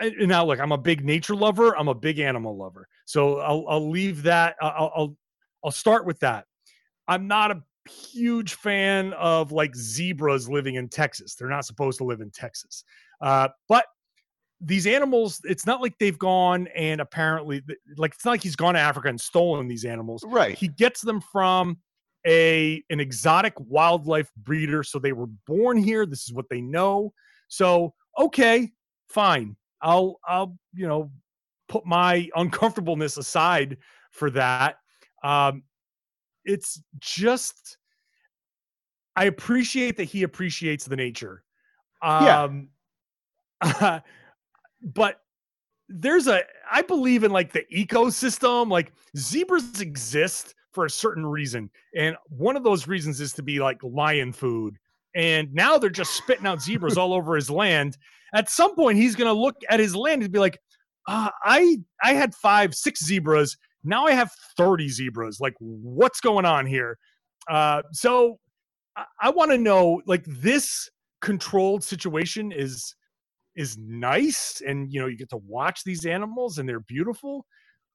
And 0.00 0.28
now, 0.28 0.44
look, 0.46 0.58
I'm 0.60 0.72
a 0.72 0.78
big 0.78 1.04
nature 1.04 1.36
lover. 1.36 1.76
I'm 1.78 1.88
a 1.88 1.94
big 1.94 2.18
animal 2.18 2.56
lover. 2.56 2.88
So 3.06 3.38
I'll 3.38 3.64
I'll 3.68 3.88
leave 3.90 4.22
that. 4.24 4.56
I'll 4.60 4.92
I'll 4.96 5.16
I'll 5.64 5.70
start 5.70 6.06
with 6.06 6.18
that. 6.20 6.46
I'm 7.08 7.26
not 7.26 7.50
a 7.50 7.62
huge 7.88 8.54
fan 8.54 9.12
of 9.14 9.52
like 9.52 9.74
zebras 9.74 10.48
living 10.48 10.76
in 10.76 10.88
Texas. 10.88 11.34
They're 11.34 11.48
not 11.48 11.64
supposed 11.64 11.98
to 11.98 12.04
live 12.04 12.20
in 12.20 12.30
Texas. 12.30 12.84
Uh, 13.20 13.48
but 13.68 13.86
these 14.60 14.86
animals, 14.86 15.40
it's 15.44 15.66
not 15.66 15.80
like 15.80 15.94
they've 15.98 16.18
gone 16.18 16.68
and 16.76 17.00
apparently, 17.00 17.62
like 17.96 18.12
it's 18.14 18.24
not 18.24 18.32
like 18.32 18.42
he's 18.42 18.56
gone 18.56 18.74
to 18.74 18.80
Africa 18.80 19.08
and 19.08 19.20
stolen 19.20 19.68
these 19.68 19.84
animals 19.84 20.22
Right. 20.26 20.56
he 20.56 20.68
gets 20.68 21.00
them 21.00 21.20
from 21.20 21.78
a 22.26 22.82
an 22.90 23.00
exotic 23.00 23.54
wildlife 23.58 24.30
breeder 24.36 24.82
so 24.82 24.98
they 24.98 25.12
were 25.12 25.28
born 25.46 25.78
here 25.78 26.04
this 26.04 26.24
is 26.24 26.34
what 26.34 26.44
they 26.50 26.60
know 26.60 27.14
so 27.48 27.94
okay 28.18 28.70
fine 29.08 29.56
i'll 29.80 30.20
i'll 30.28 30.54
you 30.74 30.86
know 30.86 31.10
put 31.70 31.86
my 31.86 32.28
uncomfortableness 32.36 33.16
aside 33.16 33.78
for 34.10 34.28
that 34.28 34.76
um 35.24 35.62
it's 36.44 36.82
just 36.98 37.76
i 39.16 39.24
appreciate 39.24 39.96
that 39.96 40.04
he 40.04 40.22
appreciates 40.22 40.84
the 40.84 40.96
nature. 40.96 41.42
Yeah. 42.02 42.42
um 42.42 42.68
but 44.82 45.20
there's 45.88 46.26
a 46.28 46.42
i 46.70 46.82
believe 46.82 47.24
in 47.24 47.30
like 47.30 47.52
the 47.52 47.64
ecosystem 47.72 48.70
like 48.70 48.92
zebras 49.16 49.80
exist 49.80 50.54
for 50.72 50.84
a 50.84 50.90
certain 50.90 51.26
reason. 51.26 51.70
And 51.96 52.16
one 52.28 52.56
of 52.56 52.62
those 52.62 52.86
reasons 52.86 53.20
is 53.20 53.32
to 53.34 53.42
be 53.42 53.58
like 53.58 53.78
lion 53.82 54.32
food. 54.32 54.76
And 55.14 55.52
now 55.52 55.78
they're 55.78 55.90
just 55.90 56.14
spitting 56.14 56.46
out 56.46 56.62
zebras 56.62 56.96
all 56.96 57.12
over 57.12 57.34
his 57.34 57.50
land. 57.50 57.96
At 58.34 58.48
some 58.48 58.76
point 58.76 58.96
he's 58.96 59.16
going 59.16 59.28
to 59.28 59.40
look 59.40 59.56
at 59.68 59.80
his 59.80 59.96
land 59.96 60.22
and 60.22 60.32
be 60.32 60.38
like 60.38 60.58
uh, 61.08 61.30
i 61.42 61.78
i 62.04 62.12
had 62.12 62.34
five 62.34 62.74
six 62.74 63.04
zebras 63.04 63.56
now 63.84 64.06
i 64.06 64.12
have 64.12 64.30
30 64.56 64.88
zebras. 64.88 65.40
Like 65.40 65.54
what's 65.58 66.20
going 66.20 66.44
on 66.44 66.66
here? 66.66 66.98
Uh 67.48 67.82
so 67.92 68.38
i, 68.96 69.04
I 69.22 69.30
want 69.30 69.50
to 69.50 69.58
know 69.58 70.02
like 70.06 70.24
this 70.26 70.88
controlled 71.20 71.84
situation 71.84 72.52
is 72.52 72.94
is 73.56 73.76
nice 73.78 74.62
and 74.66 74.92
you 74.92 75.00
know 75.00 75.06
you 75.06 75.16
get 75.16 75.30
to 75.30 75.40
watch 75.46 75.84
these 75.84 76.06
animals 76.06 76.58
and 76.58 76.68
they're 76.68 76.80
beautiful. 76.80 77.44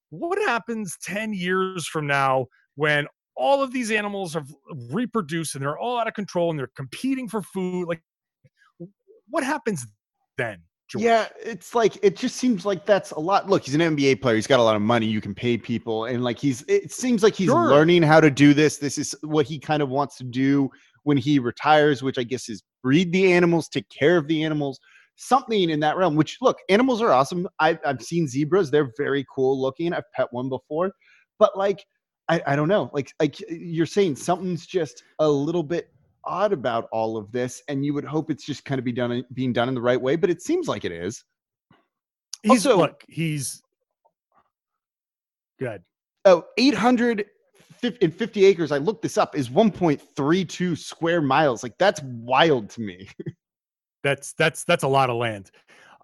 What 0.09 0.37
happens 0.39 0.97
10 1.03 1.33
years 1.33 1.87
from 1.87 2.07
now 2.07 2.47
when 2.75 3.07
all 3.35 3.61
of 3.61 3.73
these 3.73 3.91
animals 3.91 4.33
have 4.33 4.47
reproduced 4.91 5.55
and 5.55 5.63
they're 5.63 5.77
all 5.77 5.99
out 5.99 6.07
of 6.07 6.13
control 6.13 6.49
and 6.49 6.59
they're 6.59 6.69
competing 6.75 7.27
for 7.27 7.41
food? 7.41 7.87
Like 7.87 8.01
what 9.29 9.43
happens 9.43 9.85
then 10.37 10.61
George? 10.87 11.03
Yeah, 11.03 11.27
it's 11.43 11.73
like 11.73 11.97
it 12.03 12.15
just 12.15 12.35
seems 12.35 12.65
like 12.65 12.85
that's 12.85 13.11
a 13.11 13.19
lot. 13.19 13.49
Look, 13.49 13.63
he's 13.63 13.75
an 13.75 13.81
NBA 13.81 14.21
player. 14.21 14.35
He's 14.35 14.47
got 14.47 14.59
a 14.59 14.63
lot 14.63 14.75
of 14.75 14.81
money. 14.81 15.07
You 15.07 15.21
can 15.21 15.33
pay 15.33 15.57
people, 15.57 16.05
and 16.05 16.23
like 16.23 16.37
he's. 16.37 16.63
It 16.67 16.91
seems 16.91 17.23
like 17.23 17.33
he's 17.35 17.47
Sure. 17.47 17.69
learning 17.69 18.03
how 18.03 18.19
to 18.21 18.29
do 18.29 18.53
this. 18.53 18.77
This 18.77 18.97
is 18.97 19.15
what 19.21 19.45
he 19.47 19.57
kind 19.59 19.81
of 19.81 19.89
wants 19.89 20.17
to 20.17 20.23
do 20.23 20.69
when 21.03 21.17
he 21.17 21.39
retires, 21.39 22.03
which 22.03 22.17
I 22.17 22.23
guess 22.23 22.49
is 22.49 22.63
breed 22.83 23.11
the 23.11 23.33
animals, 23.33 23.67
take 23.67 23.87
care 23.89 24.17
of 24.17 24.27
the 24.27 24.43
animals, 24.43 24.79
something 25.15 25.69
in 25.71 25.79
that 25.79 25.97
realm. 25.97 26.15
Which 26.15 26.37
look, 26.41 26.57
animals 26.69 27.01
are 27.01 27.11
awesome. 27.11 27.47
I've 27.59 27.79
I've 27.85 28.01
seen 28.01 28.27
zebras. 28.27 28.69
They're 28.69 28.91
very 28.97 29.25
cool 29.33 29.59
looking. 29.59 29.91
I've 29.91 30.11
pet 30.15 30.27
one 30.31 30.49
before, 30.49 30.91
but 31.39 31.57
like 31.57 31.83
I 32.29 32.43
I 32.45 32.55
don't 32.55 32.67
know. 32.67 32.91
Like 32.93 33.11
like 33.19 33.37
you're 33.49 33.87
saying, 33.87 34.17
something's 34.17 34.67
just 34.67 35.03
a 35.17 35.27
little 35.27 35.63
bit 35.63 35.89
odd 36.25 36.53
about 36.53 36.87
all 36.91 37.17
of 37.17 37.31
this 37.31 37.61
and 37.67 37.85
you 37.85 37.93
would 37.93 38.05
hope 38.05 38.29
it's 38.29 38.45
just 38.45 38.65
kind 38.65 38.79
of 38.79 38.85
be 38.85 38.91
done 38.91 39.23
being 39.33 39.53
done 39.53 39.67
in 39.69 39.75
the 39.75 39.81
right 39.81 40.01
way 40.01 40.15
but 40.15 40.29
it 40.29 40.41
seems 40.41 40.67
like 40.67 40.85
it 40.85 40.91
is. 40.91 41.23
He's 42.43 42.65
also- 42.65 42.77
look 42.77 43.03
he's 43.07 43.61
good 45.59 45.81
oh 46.25 46.43
850 46.57 48.45
acres 48.45 48.71
i 48.71 48.77
looked 48.77 49.01
this 49.01 49.17
up 49.17 49.35
is 49.35 49.49
1.32 49.49 50.77
square 50.77 51.21
miles 51.21 51.63
like 51.63 51.77
that's 51.77 52.01
wild 52.03 52.69
to 52.71 52.81
me. 52.81 53.07
That's 54.03 54.33
that's 54.33 54.63
that's 54.65 54.83
a 54.83 54.87
lot 54.87 55.09
of 55.09 55.15
land. 55.15 55.49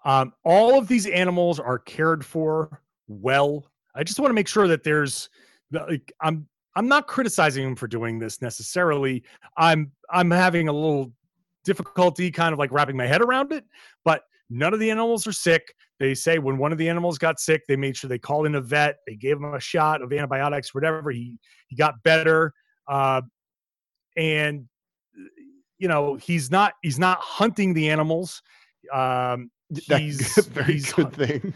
Um 0.04 0.32
all 0.44 0.76
of 0.76 0.88
these 0.88 1.06
animals 1.06 1.60
are 1.60 1.78
cared 1.78 2.24
for 2.24 2.82
well. 3.06 3.64
I 3.94 4.02
just 4.02 4.18
want 4.18 4.30
to 4.30 4.34
make 4.34 4.48
sure 4.48 4.66
that 4.66 4.82
there's 4.82 5.28
like 5.70 6.12
i'm 6.20 6.46
i'm 6.76 6.88
not 6.88 7.06
criticizing 7.06 7.64
him 7.64 7.76
for 7.76 7.86
doing 7.86 8.18
this 8.18 8.40
necessarily. 8.42 9.22
I'm 9.56 9.92
i'm 10.10 10.30
having 10.30 10.68
a 10.68 10.72
little 10.72 11.12
difficulty 11.64 12.30
kind 12.30 12.52
of 12.52 12.58
like 12.58 12.72
wrapping 12.72 12.96
my 12.96 13.06
head 13.06 13.22
around 13.22 13.52
it 13.52 13.64
but 14.04 14.22
none 14.50 14.74
of 14.74 14.80
the 14.80 14.90
animals 14.90 15.26
are 15.26 15.32
sick. 15.32 15.74
They 15.98 16.14
say 16.14 16.38
when 16.38 16.58
one 16.58 16.72
of 16.72 16.78
the 16.78 16.88
animals 16.88 17.16
got 17.18 17.38
sick 17.40 17.62
they 17.68 17.76
made 17.76 17.96
sure 17.96 18.08
they 18.08 18.18
called 18.18 18.46
in 18.46 18.54
a 18.56 18.60
vet. 18.60 18.96
They 19.06 19.14
gave 19.14 19.36
him 19.36 19.44
a 19.54 19.60
shot 19.60 20.02
of 20.02 20.12
antibiotics 20.12 20.74
whatever. 20.74 21.10
He 21.10 21.38
he 21.68 21.76
got 21.76 22.02
better 22.02 22.52
uh 22.88 23.22
and 24.16 24.68
you 25.78 25.88
know 25.88 26.16
he's 26.16 26.50
not 26.50 26.74
he's 26.82 26.98
not 26.98 27.18
hunting 27.20 27.72
the 27.74 27.88
animals. 27.90 28.42
Um 28.92 29.50
That- 29.88 30.00
he's 30.00 30.44
very 30.48 30.72
he's 30.74 30.92
good 30.92 31.12
thing 31.12 31.54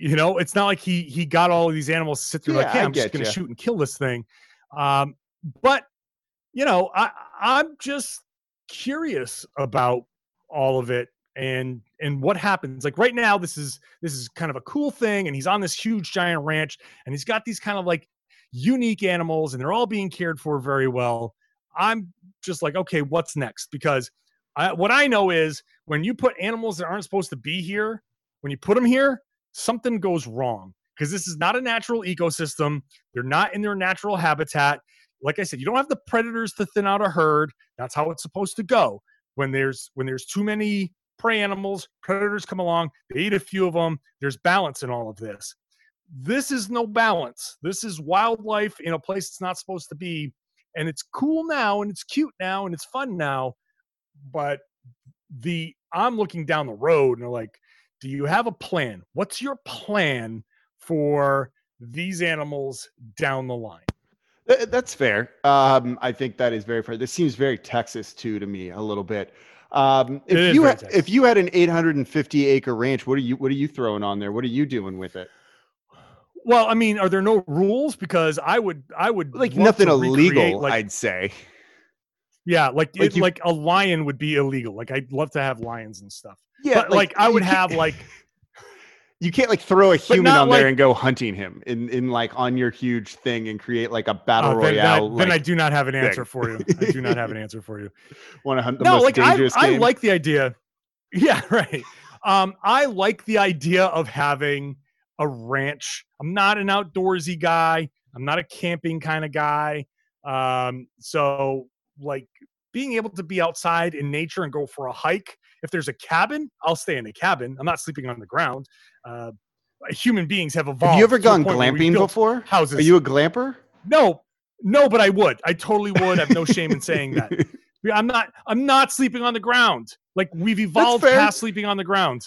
you 0.00 0.16
know 0.16 0.38
it's 0.38 0.54
not 0.54 0.66
like 0.66 0.78
he 0.78 1.02
he 1.02 1.24
got 1.24 1.50
all 1.50 1.68
of 1.68 1.74
these 1.74 1.90
animals 1.90 2.20
to 2.20 2.26
sit 2.26 2.48
like 2.48 2.66
Yeah, 2.66 2.72
hey 2.72 2.80
I 2.80 2.84
i'm 2.84 2.92
just 2.92 3.12
gonna 3.12 3.24
ya. 3.24 3.30
shoot 3.30 3.48
and 3.48 3.56
kill 3.56 3.76
this 3.76 3.96
thing. 3.98 4.24
Um 4.76 5.14
but 5.62 5.84
you 6.52 6.64
know 6.64 6.90
i 6.94 7.10
i'm 7.40 7.76
just 7.78 8.22
curious 8.68 9.46
about 9.58 10.04
all 10.48 10.78
of 10.78 10.90
it 10.90 11.08
and 11.36 11.80
and 12.00 12.20
what 12.20 12.36
happens. 12.36 12.84
Like 12.84 12.98
right 12.98 13.14
now 13.14 13.38
this 13.38 13.56
is 13.56 13.80
this 14.02 14.12
is 14.12 14.28
kind 14.28 14.50
of 14.50 14.56
a 14.56 14.60
cool 14.62 14.90
thing 14.90 15.26
and 15.26 15.34
he's 15.34 15.46
on 15.46 15.60
this 15.60 15.74
huge 15.74 16.12
giant 16.12 16.42
ranch 16.42 16.78
and 17.06 17.12
he's 17.12 17.24
got 17.24 17.44
these 17.44 17.60
kind 17.60 17.78
of 17.78 17.86
like 17.86 18.08
unique 18.50 19.02
animals 19.02 19.54
and 19.54 19.60
they're 19.60 19.72
all 19.72 19.86
being 19.86 20.10
cared 20.10 20.40
for 20.40 20.58
very 20.58 20.88
well. 20.88 21.34
I'm 21.76 22.12
just 22.42 22.62
like 22.62 22.76
okay 22.76 23.02
what's 23.02 23.36
next? 23.36 23.70
Because 23.70 24.10
I, 24.56 24.72
what 24.72 24.90
i 24.90 25.06
know 25.06 25.30
is 25.30 25.62
when 25.84 26.02
you 26.02 26.14
put 26.14 26.34
animals 26.40 26.78
that 26.78 26.86
aren't 26.86 27.04
supposed 27.04 27.30
to 27.30 27.36
be 27.36 27.62
here 27.62 28.02
when 28.40 28.50
you 28.50 28.56
put 28.56 28.74
them 28.74 28.84
here 28.84 29.22
something 29.52 30.00
goes 30.00 30.26
wrong 30.26 30.74
because 30.96 31.10
this 31.10 31.28
is 31.28 31.36
not 31.36 31.56
a 31.56 31.60
natural 31.60 32.02
ecosystem. 32.02 32.80
They're 33.14 33.22
not 33.22 33.54
in 33.54 33.62
their 33.62 33.74
natural 33.74 34.16
habitat. 34.16 34.80
Like 35.22 35.38
i 35.38 35.42
said 35.42 35.58
you 35.58 35.66
don't 35.66 35.76
have 35.76 35.88
the 35.88 35.98
predators 36.06 36.52
to 36.54 36.66
thin 36.66 36.86
out 36.86 37.04
a 37.04 37.08
herd. 37.08 37.52
That's 37.76 37.94
how 37.94 38.10
it's 38.10 38.22
supposed 38.22 38.56
to 38.56 38.62
go. 38.62 39.02
When 39.34 39.50
there's 39.52 39.90
when 39.94 40.06
there's 40.06 40.26
too 40.26 40.44
many 40.44 40.92
prey 41.18 41.40
animals 41.40 41.88
predators 42.00 42.46
come 42.46 42.60
along 42.60 42.88
they 43.12 43.22
eat 43.22 43.32
a 43.32 43.40
few 43.40 43.66
of 43.66 43.74
them 43.74 43.98
there's 44.20 44.36
balance 44.36 44.82
in 44.82 44.90
all 44.90 45.08
of 45.10 45.16
this. 45.16 45.54
This 46.10 46.50
is 46.50 46.70
no 46.70 46.86
balance. 46.86 47.56
This 47.62 47.84
is 47.84 48.00
wildlife 48.00 48.78
in 48.80 48.94
a 48.94 48.98
place 48.98 49.28
it's 49.28 49.40
not 49.40 49.58
supposed 49.58 49.88
to 49.90 49.94
be. 49.94 50.32
And 50.76 50.88
it's 50.88 51.02
cool 51.02 51.44
now 51.46 51.82
and 51.82 51.90
it's 51.90 52.04
cute 52.04 52.32
now 52.40 52.66
and 52.66 52.74
it's 52.74 52.84
fun 52.86 53.16
now 53.16 53.54
but 54.32 54.60
the 55.40 55.74
I'm 55.92 56.16
looking 56.16 56.44
down 56.44 56.66
the 56.66 56.74
road 56.74 57.14
and 57.14 57.22
they're 57.22 57.30
like, 57.30 57.58
do 58.00 58.08
you 58.08 58.24
have 58.24 58.46
a 58.46 58.52
plan? 58.52 59.02
What's 59.14 59.42
your 59.42 59.56
plan 59.64 60.44
for 60.78 61.50
these 61.80 62.22
animals 62.22 62.88
down 63.16 63.46
the 63.46 63.56
line? 63.56 63.82
That's 64.46 64.94
fair. 64.94 65.30
Um, 65.44 65.98
I 66.00 66.10
think 66.12 66.38
that 66.38 66.52
is 66.52 66.64
very 66.64 66.82
fair. 66.82 66.96
This 66.96 67.12
seems 67.12 67.34
very 67.34 67.58
Texas 67.58 68.14
too 68.14 68.38
to 68.38 68.46
me 68.46 68.70
a 68.70 68.80
little 68.80 69.04
bit. 69.04 69.34
Um, 69.72 70.22
if 70.26 70.54
you 70.54 70.62
had, 70.62 70.82
if 70.90 71.10
you 71.10 71.24
had 71.24 71.36
an 71.36 71.50
850 71.52 72.46
acre 72.46 72.74
ranch, 72.74 73.06
what 73.06 73.14
are 73.14 73.20
you 73.20 73.36
what 73.36 73.50
are 73.50 73.54
you 73.54 73.68
throwing 73.68 74.02
on 74.02 74.18
there? 74.18 74.32
What 74.32 74.44
are 74.44 74.48
you 74.48 74.64
doing 74.64 74.96
with 74.96 75.16
it? 75.16 75.28
Well, 76.46 76.66
I 76.66 76.72
mean, 76.72 76.98
are 76.98 77.10
there 77.10 77.20
no 77.20 77.44
rules? 77.46 77.94
Because 77.94 78.38
I 78.38 78.58
would 78.58 78.82
I 78.96 79.10
would 79.10 79.34
like 79.34 79.54
nothing 79.54 79.88
illegal. 79.88 80.60
Like, 80.60 80.72
I'd 80.72 80.92
say. 80.92 81.32
Yeah, 82.48 82.68
like 82.68 82.96
like, 82.96 83.10
it, 83.10 83.16
you, 83.16 83.20
like 83.20 83.40
a 83.44 83.52
lion 83.52 84.06
would 84.06 84.16
be 84.16 84.36
illegal. 84.36 84.74
Like 84.74 84.90
I'd 84.90 85.12
love 85.12 85.30
to 85.32 85.42
have 85.42 85.60
lions 85.60 86.00
and 86.00 86.10
stuff. 86.10 86.40
Yeah, 86.64 86.76
but 86.76 86.90
like, 86.90 87.10
like 87.10 87.18
I 87.18 87.28
would 87.28 87.42
have 87.42 87.74
like 87.74 87.94
you 89.20 89.30
can't 89.30 89.50
like 89.50 89.60
throw 89.60 89.92
a 89.92 89.98
human 89.98 90.32
on 90.32 90.48
like, 90.48 90.60
there 90.60 90.68
and 90.68 90.76
go 90.76 90.94
hunting 90.94 91.34
him 91.34 91.62
in 91.66 91.90
in 91.90 92.08
like 92.08 92.32
on 92.38 92.56
your 92.56 92.70
huge 92.70 93.16
thing 93.16 93.48
and 93.48 93.60
create 93.60 93.90
like 93.90 94.08
a 94.08 94.14
battle 94.14 94.52
uh, 94.52 94.62
then, 94.62 94.76
royale. 94.76 94.76
Then, 94.76 94.86
I, 94.86 94.98
like, 95.00 95.18
then 95.18 95.32
I 95.32 95.38
do 95.38 95.54
not 95.56 95.72
have 95.72 95.88
an 95.88 95.94
answer 95.94 96.24
thing. 96.24 96.42
for 96.42 96.48
you. 96.48 96.58
I 96.80 96.90
do 96.90 97.02
not 97.02 97.18
have 97.18 97.30
an 97.30 97.36
answer 97.44 97.60
for 97.60 97.82
you. 97.82 97.90
Want 98.46 98.56
to 98.56 98.62
hunt 98.62 98.78
the 98.78 98.86
no, 98.86 98.92
most 98.92 99.04
like, 99.04 99.14
dangerous 99.16 99.54
I, 99.54 99.66
game? 99.68 99.74
I 99.74 99.78
like 99.78 100.00
the 100.00 100.10
idea. 100.10 100.54
Yeah, 101.10 101.40
right. 101.50 101.82
Um, 102.22 102.54
I 102.62 102.84
like 102.84 103.24
the 103.24 103.38
idea 103.38 103.86
of 103.86 104.08
having 104.08 104.76
a 105.18 105.26
ranch. 105.26 106.04
I'm 106.20 106.34
not 106.34 106.58
an 106.58 106.66
outdoorsy 106.66 107.40
guy. 107.40 107.88
I'm 108.14 108.26
not 108.26 108.38
a 108.38 108.44
camping 108.44 109.00
kind 109.00 109.24
of 109.24 109.32
guy. 109.32 109.86
Um, 110.22 110.86
so 110.98 111.68
like 112.00 112.28
being 112.72 112.94
able 112.94 113.10
to 113.10 113.22
be 113.22 113.40
outside 113.40 113.94
in 113.94 114.10
nature 114.10 114.44
and 114.44 114.52
go 114.52 114.66
for 114.66 114.86
a 114.86 114.92
hike 114.92 115.38
if 115.62 115.70
there's 115.70 115.88
a 115.88 115.92
cabin, 115.92 116.50
I'll 116.62 116.76
stay 116.76 116.96
in 116.96 117.06
a 117.06 117.12
cabin. 117.12 117.56
I'm 117.58 117.66
not 117.66 117.80
sleeping 117.80 118.06
on 118.06 118.18
the 118.20 118.26
ground. 118.26 118.66
Uh, 119.04 119.32
human 119.90 120.26
beings 120.26 120.54
have 120.54 120.68
evolved. 120.68 120.84
Have 120.84 120.98
you 120.98 121.04
ever 121.04 121.18
gone 121.18 121.44
glamping 121.44 121.92
before? 121.92 122.40
Houses. 122.46 122.78
Are 122.78 122.82
you 122.82 122.96
a 122.96 123.00
glamper? 123.00 123.56
No, 123.86 124.22
no, 124.62 124.88
but 124.88 125.00
I 125.00 125.08
would. 125.08 125.40
I 125.44 125.52
totally 125.52 125.92
would. 125.92 126.18
I 126.18 126.24
have 126.24 126.30
no 126.30 126.44
shame 126.44 126.72
in 126.72 126.80
saying 126.80 127.14
that. 127.14 127.32
I'm 127.92 128.06
not. 128.06 128.32
I'm 128.46 128.66
not 128.66 128.92
sleeping 128.92 129.22
on 129.22 129.34
the 129.34 129.40
ground. 129.40 129.96
Like 130.16 130.30
we've 130.34 130.58
evolved 130.58 131.04
past 131.04 131.38
sleeping 131.38 131.64
on 131.64 131.76
the 131.76 131.84
ground. 131.84 132.26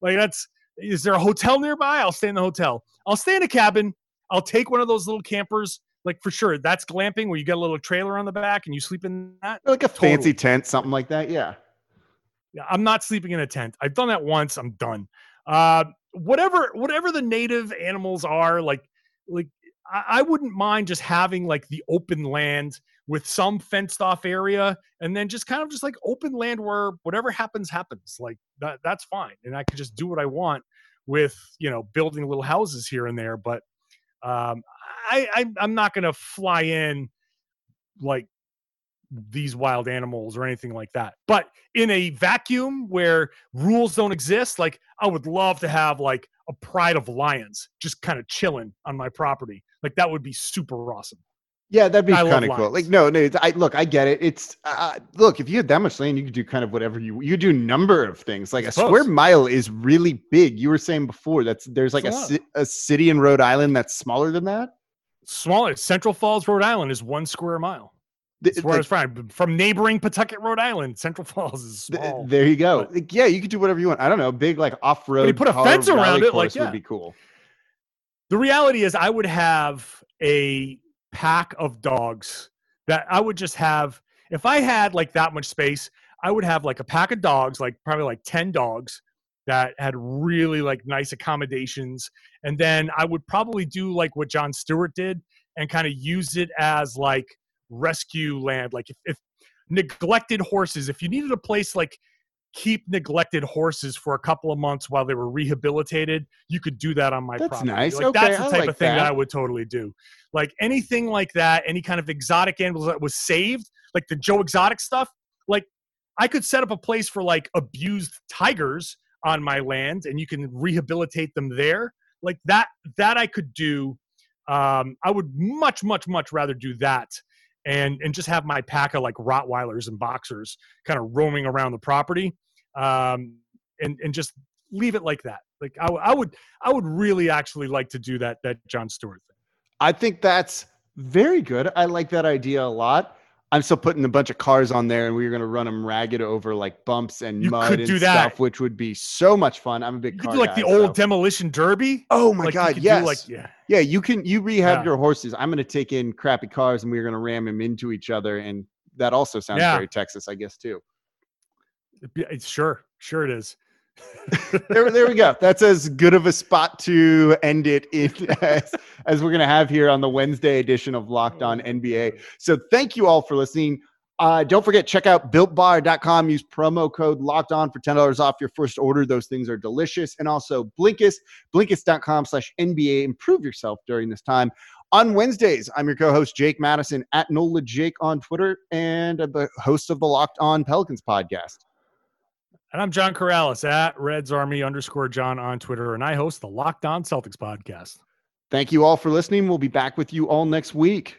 Like 0.00 0.16
that's. 0.16 0.48
Is 0.78 1.02
there 1.02 1.12
a 1.12 1.18
hotel 1.18 1.60
nearby? 1.60 1.98
I'll 1.98 2.12
stay 2.12 2.28
in 2.28 2.34
the 2.34 2.40
hotel. 2.40 2.82
I'll 3.06 3.16
stay 3.16 3.36
in 3.36 3.42
a 3.42 3.48
cabin. 3.48 3.94
I'll 4.30 4.40
take 4.40 4.70
one 4.70 4.80
of 4.80 4.88
those 4.88 5.06
little 5.06 5.20
campers. 5.20 5.80
Like 6.04 6.18
for 6.22 6.30
sure, 6.30 6.58
that's 6.58 6.84
glamping 6.84 7.28
where 7.28 7.38
you 7.38 7.44
get 7.44 7.56
a 7.56 7.60
little 7.60 7.78
trailer 7.78 8.18
on 8.18 8.24
the 8.24 8.32
back 8.32 8.66
and 8.66 8.74
you 8.74 8.80
sleep 8.80 9.04
in 9.04 9.34
that. 9.42 9.60
Like 9.64 9.82
a 9.82 9.88
totally. 9.88 10.10
fancy 10.10 10.34
tent, 10.34 10.66
something 10.66 10.90
like 10.90 11.08
that. 11.08 11.30
Yeah. 11.30 11.54
Yeah, 12.52 12.64
I'm 12.68 12.82
not 12.82 13.04
sleeping 13.04 13.30
in 13.30 13.40
a 13.40 13.46
tent. 13.46 13.76
I've 13.80 13.94
done 13.94 14.08
that 14.08 14.24
once. 14.24 14.56
I'm 14.56 14.72
done. 14.72 15.06
Uh, 15.46 15.84
whatever, 16.12 16.70
whatever 16.74 17.12
the 17.12 17.22
native 17.22 17.72
animals 17.72 18.24
are, 18.24 18.60
like, 18.60 18.82
like 19.28 19.46
I, 19.90 20.04
I 20.08 20.22
wouldn't 20.22 20.52
mind 20.52 20.88
just 20.88 21.02
having 21.02 21.46
like 21.46 21.68
the 21.68 21.82
open 21.88 22.24
land 22.24 22.80
with 23.06 23.26
some 23.26 23.58
fenced 23.58 24.00
off 24.00 24.24
area, 24.24 24.76
and 25.00 25.16
then 25.16 25.28
just 25.28 25.46
kind 25.46 25.62
of 25.62 25.70
just 25.70 25.82
like 25.82 25.96
open 26.04 26.32
land 26.32 26.60
where 26.60 26.92
whatever 27.02 27.30
happens 27.30 27.68
happens. 27.68 28.16
Like 28.20 28.38
that, 28.60 28.78
that's 28.84 29.04
fine, 29.04 29.34
and 29.44 29.56
I 29.56 29.64
could 29.64 29.76
just 29.76 29.96
do 29.96 30.06
what 30.06 30.18
I 30.18 30.26
want 30.26 30.62
with 31.06 31.36
you 31.58 31.70
know 31.70 31.84
building 31.92 32.26
little 32.28 32.42
houses 32.42 32.86
here 32.86 33.06
and 33.06 33.18
there. 33.18 33.36
But 33.36 33.62
um, 34.22 34.62
I, 35.10 35.28
I 35.34 35.44
I'm 35.58 35.74
not 35.74 35.94
gonna 35.94 36.12
fly 36.12 36.62
in 36.62 37.08
like 38.00 38.26
these 39.30 39.56
wild 39.56 39.88
animals 39.88 40.36
or 40.36 40.44
anything 40.44 40.72
like 40.72 40.92
that. 40.92 41.14
But 41.26 41.50
in 41.74 41.90
a 41.90 42.10
vacuum 42.10 42.88
where 42.88 43.30
rules 43.52 43.96
don't 43.96 44.12
exist, 44.12 44.58
like 44.58 44.78
I 45.00 45.06
would 45.06 45.26
love 45.26 45.60
to 45.60 45.68
have 45.68 46.00
like 46.00 46.28
a 46.48 46.52
pride 46.52 46.96
of 46.96 47.08
lions 47.08 47.68
just 47.80 48.02
kind 48.02 48.18
of 48.18 48.28
chilling 48.28 48.72
on 48.84 48.96
my 48.96 49.08
property. 49.08 49.64
Like 49.82 49.94
that 49.96 50.10
would 50.10 50.22
be 50.22 50.32
super 50.32 50.94
awesome. 50.94 51.18
Yeah, 51.72 51.86
that'd 51.86 52.04
be 52.04 52.12
kind 52.12 52.44
of 52.44 52.56
cool. 52.56 52.70
Like, 52.70 52.86
no, 52.86 53.08
no, 53.08 53.30
I 53.42 53.50
look, 53.50 53.76
I 53.76 53.84
get 53.84 54.08
it. 54.08 54.18
It's 54.20 54.56
uh, 54.64 54.98
look, 55.14 55.38
if 55.38 55.48
you 55.48 55.56
had 55.56 55.68
that 55.68 55.80
much 55.80 56.00
land, 56.00 56.18
you 56.18 56.24
could 56.24 56.34
do 56.34 56.44
kind 56.44 56.64
of 56.64 56.72
whatever 56.72 56.98
you 56.98 57.22
you 57.22 57.36
do. 57.36 57.52
Number 57.52 58.04
of 58.04 58.18
things 58.18 58.52
like 58.52 58.64
a 58.64 58.72
square 58.72 59.04
mile 59.04 59.46
is 59.46 59.70
really 59.70 60.14
big. 60.32 60.58
You 60.58 60.68
were 60.68 60.78
saying 60.78 61.06
before 61.06 61.44
that's 61.44 61.66
there's 61.66 61.94
like 61.94 62.04
a, 62.04 62.08
a, 62.08 62.62
a 62.62 62.66
city 62.66 63.08
in 63.08 63.20
Rhode 63.20 63.40
Island 63.40 63.76
that's 63.76 63.96
smaller 63.96 64.32
than 64.32 64.44
that. 64.44 64.70
Smaller. 65.26 65.76
Central 65.76 66.12
Falls, 66.12 66.48
Rhode 66.48 66.64
Island 66.64 66.90
is 66.90 67.04
one 67.04 67.24
square 67.24 67.60
mile. 67.60 67.94
That's 68.42 68.64
where 68.64 68.74
I 68.74 68.78
was 68.78 68.86
from. 68.88 69.28
From 69.28 69.56
neighboring 69.56 70.00
Pawtucket, 70.00 70.40
Rhode 70.40 70.58
Island, 70.58 70.98
Central 70.98 71.24
Falls 71.24 71.62
is 71.62 71.84
small. 71.84 72.26
There 72.26 72.46
you 72.46 72.56
go. 72.56 72.80
But, 72.80 72.94
like, 72.94 73.12
yeah, 73.12 73.26
you 73.26 73.40
could 73.40 73.50
do 73.50 73.60
whatever 73.60 73.78
you 73.78 73.86
want. 73.86 74.00
I 74.00 74.08
don't 74.08 74.18
know, 74.18 74.32
big 74.32 74.58
like 74.58 74.74
off 74.82 75.08
road. 75.08 75.28
You 75.28 75.34
put 75.34 75.46
a 75.46 75.52
fence 75.52 75.88
around 75.88 76.24
it, 76.24 76.34
like 76.34 76.52
yeah. 76.54 76.64
would 76.64 76.72
be 76.72 76.80
cool. 76.80 77.14
The 78.28 78.38
reality 78.38 78.82
is, 78.82 78.96
I 78.96 79.08
would 79.08 79.26
have 79.26 80.02
a 80.20 80.80
pack 81.12 81.54
of 81.58 81.80
dogs 81.80 82.50
that 82.86 83.06
I 83.10 83.20
would 83.20 83.36
just 83.36 83.54
have. 83.56 84.00
If 84.30 84.46
I 84.46 84.60
had 84.60 84.94
like 84.94 85.12
that 85.12 85.34
much 85.34 85.46
space, 85.46 85.90
I 86.22 86.30
would 86.30 86.44
have 86.44 86.64
like 86.64 86.80
a 86.80 86.84
pack 86.84 87.12
of 87.12 87.20
dogs, 87.20 87.60
like 87.60 87.76
probably 87.84 88.04
like 88.04 88.20
ten 88.24 88.52
dogs 88.52 89.02
that 89.46 89.74
had 89.78 89.94
really 89.96 90.62
like 90.62 90.82
nice 90.86 91.12
accommodations, 91.12 92.10
and 92.44 92.58
then 92.58 92.90
I 92.96 93.04
would 93.04 93.26
probably 93.26 93.64
do 93.64 93.92
like 93.92 94.14
what 94.16 94.28
Jon 94.28 94.52
Stewart 94.52 94.94
did 94.94 95.20
and 95.56 95.68
kind 95.68 95.86
of 95.86 95.92
use 95.94 96.36
it 96.36 96.50
as 96.58 96.96
like 96.96 97.26
rescue 97.70 98.38
land 98.38 98.72
like 98.72 98.90
if, 98.90 98.96
if 99.04 99.16
neglected 99.68 100.40
horses 100.40 100.88
if 100.88 101.00
you 101.00 101.08
needed 101.08 101.30
a 101.30 101.36
place 101.36 101.76
like 101.76 101.96
keep 102.52 102.84
neglected 102.88 103.44
horses 103.44 103.96
for 103.96 104.14
a 104.14 104.18
couple 104.18 104.50
of 104.50 104.58
months 104.58 104.90
while 104.90 105.04
they 105.04 105.14
were 105.14 105.30
rehabilitated 105.30 106.26
you 106.48 106.58
could 106.60 106.78
do 106.78 106.94
that 106.94 107.12
on 107.12 107.24
my 107.24 107.38
that's 107.38 107.48
property. 107.48 107.70
nice. 107.70 107.94
Like 107.94 108.06
okay, 108.06 108.20
that's 108.20 108.38
the 108.38 108.44
I 108.44 108.50
type 108.50 108.60
like 108.60 108.68
of 108.70 108.76
thing 108.76 108.88
that. 108.88 108.96
that. 108.96 109.06
I 109.06 109.12
would 109.12 109.30
totally 109.30 109.64
do. 109.64 109.94
Like 110.32 110.52
anything 110.60 111.06
like 111.06 111.32
that 111.34 111.62
any 111.66 111.80
kind 111.80 112.00
of 112.00 112.08
exotic 112.08 112.60
animals 112.60 112.86
that 112.86 113.00
was 113.00 113.14
saved 113.14 113.70
like 113.94 114.04
the 114.08 114.16
joe 114.16 114.40
exotic 114.40 114.80
stuff 114.80 115.08
like 115.48 115.64
i 116.18 116.28
could 116.28 116.44
set 116.44 116.62
up 116.62 116.70
a 116.70 116.76
place 116.76 117.08
for 117.08 117.22
like 117.22 117.48
abused 117.54 118.12
tigers 118.30 118.96
on 119.24 119.42
my 119.42 119.60
land 119.60 120.06
and 120.06 120.18
you 120.18 120.26
can 120.26 120.48
rehabilitate 120.52 121.34
them 121.34 121.54
there. 121.56 121.92
Like 122.22 122.38
that 122.44 122.68
that 122.96 123.16
i 123.16 123.26
could 123.26 123.54
do 123.54 123.96
um, 124.48 124.96
i 125.04 125.10
would 125.10 125.30
much 125.34 125.82
much 125.82 126.06
much 126.06 126.32
rather 126.32 126.54
do 126.54 126.76
that 126.78 127.08
and 127.66 128.00
and 128.02 128.14
just 128.14 128.28
have 128.28 128.44
my 128.44 128.60
pack 128.62 128.94
of 128.94 129.02
like 129.02 129.14
Rottweilers 129.14 129.88
and 129.88 129.98
boxers 129.98 130.56
kind 130.86 130.98
of 130.98 131.08
roaming 131.12 131.46
around 131.46 131.72
the 131.72 131.78
property, 131.78 132.34
um, 132.76 133.34
and 133.80 133.98
and 134.02 134.14
just 134.14 134.32
leave 134.72 134.94
it 134.94 135.02
like 135.02 135.22
that. 135.22 135.40
Like 135.60 135.74
I, 135.80 135.88
I 135.88 136.14
would 136.14 136.34
I 136.62 136.72
would 136.72 136.86
really 136.86 137.30
actually 137.30 137.66
like 137.66 137.88
to 137.90 137.98
do 137.98 138.18
that 138.18 138.38
that 138.42 138.58
Jon 138.66 138.88
Stewart 138.88 139.20
thing. 139.28 139.36
I 139.80 139.92
think 139.92 140.20
that's 140.20 140.66
very 140.96 141.42
good. 141.42 141.70
I 141.76 141.86
like 141.86 142.10
that 142.10 142.24
idea 142.24 142.62
a 142.62 142.66
lot. 142.66 143.16
I'm 143.52 143.62
still 143.62 143.76
putting 143.76 144.04
a 144.04 144.08
bunch 144.08 144.30
of 144.30 144.38
cars 144.38 144.70
on 144.70 144.86
there, 144.86 145.08
and 145.08 145.16
we 145.16 145.26
are 145.26 145.30
going 145.30 145.40
to 145.40 145.46
run 145.46 145.66
them 145.66 145.84
ragged 145.84 146.20
over 146.20 146.54
like 146.54 146.84
bumps 146.84 147.22
and 147.22 147.42
you 147.42 147.50
mud 147.50 147.80
and 147.80 147.98
stuff, 147.98 148.38
which 148.38 148.60
would 148.60 148.76
be 148.76 148.94
so 148.94 149.36
much 149.36 149.58
fun. 149.58 149.82
I'm 149.82 149.96
a 149.96 149.98
big 149.98 150.14
you 150.14 150.20
car 150.20 150.30
could 150.32 150.36
do 150.36 150.40
like 150.40 150.50
guy, 150.50 150.62
the 150.62 150.66
old 150.68 150.94
so. 150.96 151.02
demolition 151.02 151.50
derby. 151.50 152.06
Oh 152.10 152.32
my 152.32 152.44
like 152.44 152.54
god, 152.54 152.78
yes, 152.78 153.04
like, 153.04 153.28
yeah, 153.28 153.48
yeah. 153.66 153.80
You 153.80 154.00
can 154.00 154.24
you 154.24 154.40
rehab 154.40 154.78
Yeah. 154.78 154.84
your 154.84 154.96
horses. 154.96 155.34
I'm 155.36 155.48
going 155.48 155.58
to 155.58 155.64
take 155.64 155.92
in 155.92 156.12
crappy 156.12 156.46
cars, 156.46 156.84
and 156.84 156.92
we're 156.92 157.02
going 157.02 157.12
to 157.12 157.18
ram 157.18 157.44
them 157.44 157.60
into 157.60 157.90
each 157.90 158.08
other, 158.08 158.38
and 158.38 158.64
that 158.96 159.12
also 159.12 159.40
sounds 159.40 159.60
Yeah. 159.62 159.74
very 159.74 159.88
Texas, 159.88 160.28
I 160.28 160.36
guess 160.36 160.56
too. 160.56 160.80
Yeah, 162.14 162.26
it's- 162.26 162.46
sure, 162.46 162.84
sure 162.98 163.24
it 163.24 163.30
is. 163.30 163.56
there, 164.70 164.90
there 164.90 165.08
we 165.08 165.14
go. 165.14 165.36
That's 165.40 165.60
as 165.60 165.88
good 165.90 166.14
of 166.14 166.24
a 166.26 166.32
spot 166.32 166.78
to 166.80 167.36
end 167.42 167.66
it 167.66 167.86
in 167.92 168.12
as, 168.40 168.72
as 169.06 169.22
we're 169.22 169.30
going 169.30 169.40
to 169.40 169.46
have 169.46 169.70
here 169.70 169.88
on 169.88 170.00
the 170.00 170.08
Wednesday 170.08 170.58
edition 170.58 170.94
of 170.94 171.10
Locked 171.10 171.42
On 171.42 171.60
NBA. 171.60 172.20
So 172.38 172.58
thank 172.70 172.96
you 172.96 173.06
all 173.06 173.22
for 173.22 173.36
listening. 173.36 173.80
Uh, 174.18 174.44
don't 174.44 174.62
forget, 174.62 174.86
check 174.86 175.06
out 175.06 175.32
builtbar.com. 175.32 176.28
Use 176.28 176.42
promo 176.42 176.92
code 176.92 177.20
locked 177.20 177.52
on 177.52 177.70
for 177.70 177.80
$10 177.80 178.20
off 178.20 178.36
your 178.38 178.50
first 178.54 178.78
order. 178.78 179.06
Those 179.06 179.26
things 179.26 179.48
are 179.48 179.56
delicious. 179.56 180.14
And 180.18 180.28
also 180.28 180.70
Blinkist, 180.78 181.16
blinkist.com 181.54 182.26
slash 182.26 182.52
NBA. 182.60 183.04
Improve 183.04 183.42
yourself 183.42 183.78
during 183.86 184.10
this 184.10 184.20
time. 184.20 184.50
On 184.92 185.14
Wednesdays, 185.14 185.70
I'm 185.74 185.86
your 185.86 185.96
co-host, 185.96 186.36
Jake 186.36 186.60
Madison 186.60 187.02
at 187.14 187.30
NOLA 187.30 187.62
Jake 187.62 187.94
on 188.00 188.20
Twitter 188.20 188.58
and 188.72 189.20
I'm 189.20 189.32
the 189.32 189.48
host 189.56 189.88
of 189.88 190.00
the 190.00 190.06
Locked 190.06 190.38
On 190.38 190.64
Pelicans 190.64 191.00
podcast. 191.00 191.58
And 192.72 192.80
I'm 192.80 192.90
John 192.90 193.14
Karalis 193.14 193.68
at 193.68 193.98
Reds 193.98 194.30
Army 194.30 194.62
underscore 194.62 195.08
John 195.08 195.40
on 195.40 195.58
Twitter, 195.58 195.94
and 195.94 196.04
I 196.04 196.14
host 196.14 196.40
the 196.40 196.48
Locked 196.48 196.84
On 196.84 197.02
Celtics 197.02 197.36
podcast. 197.36 197.98
Thank 198.50 198.72
you 198.72 198.84
all 198.84 198.96
for 198.96 199.10
listening. 199.10 199.48
We'll 199.48 199.58
be 199.58 199.68
back 199.68 199.96
with 199.96 200.12
you 200.12 200.28
all 200.28 200.44
next 200.44 200.74
week. 200.74 201.16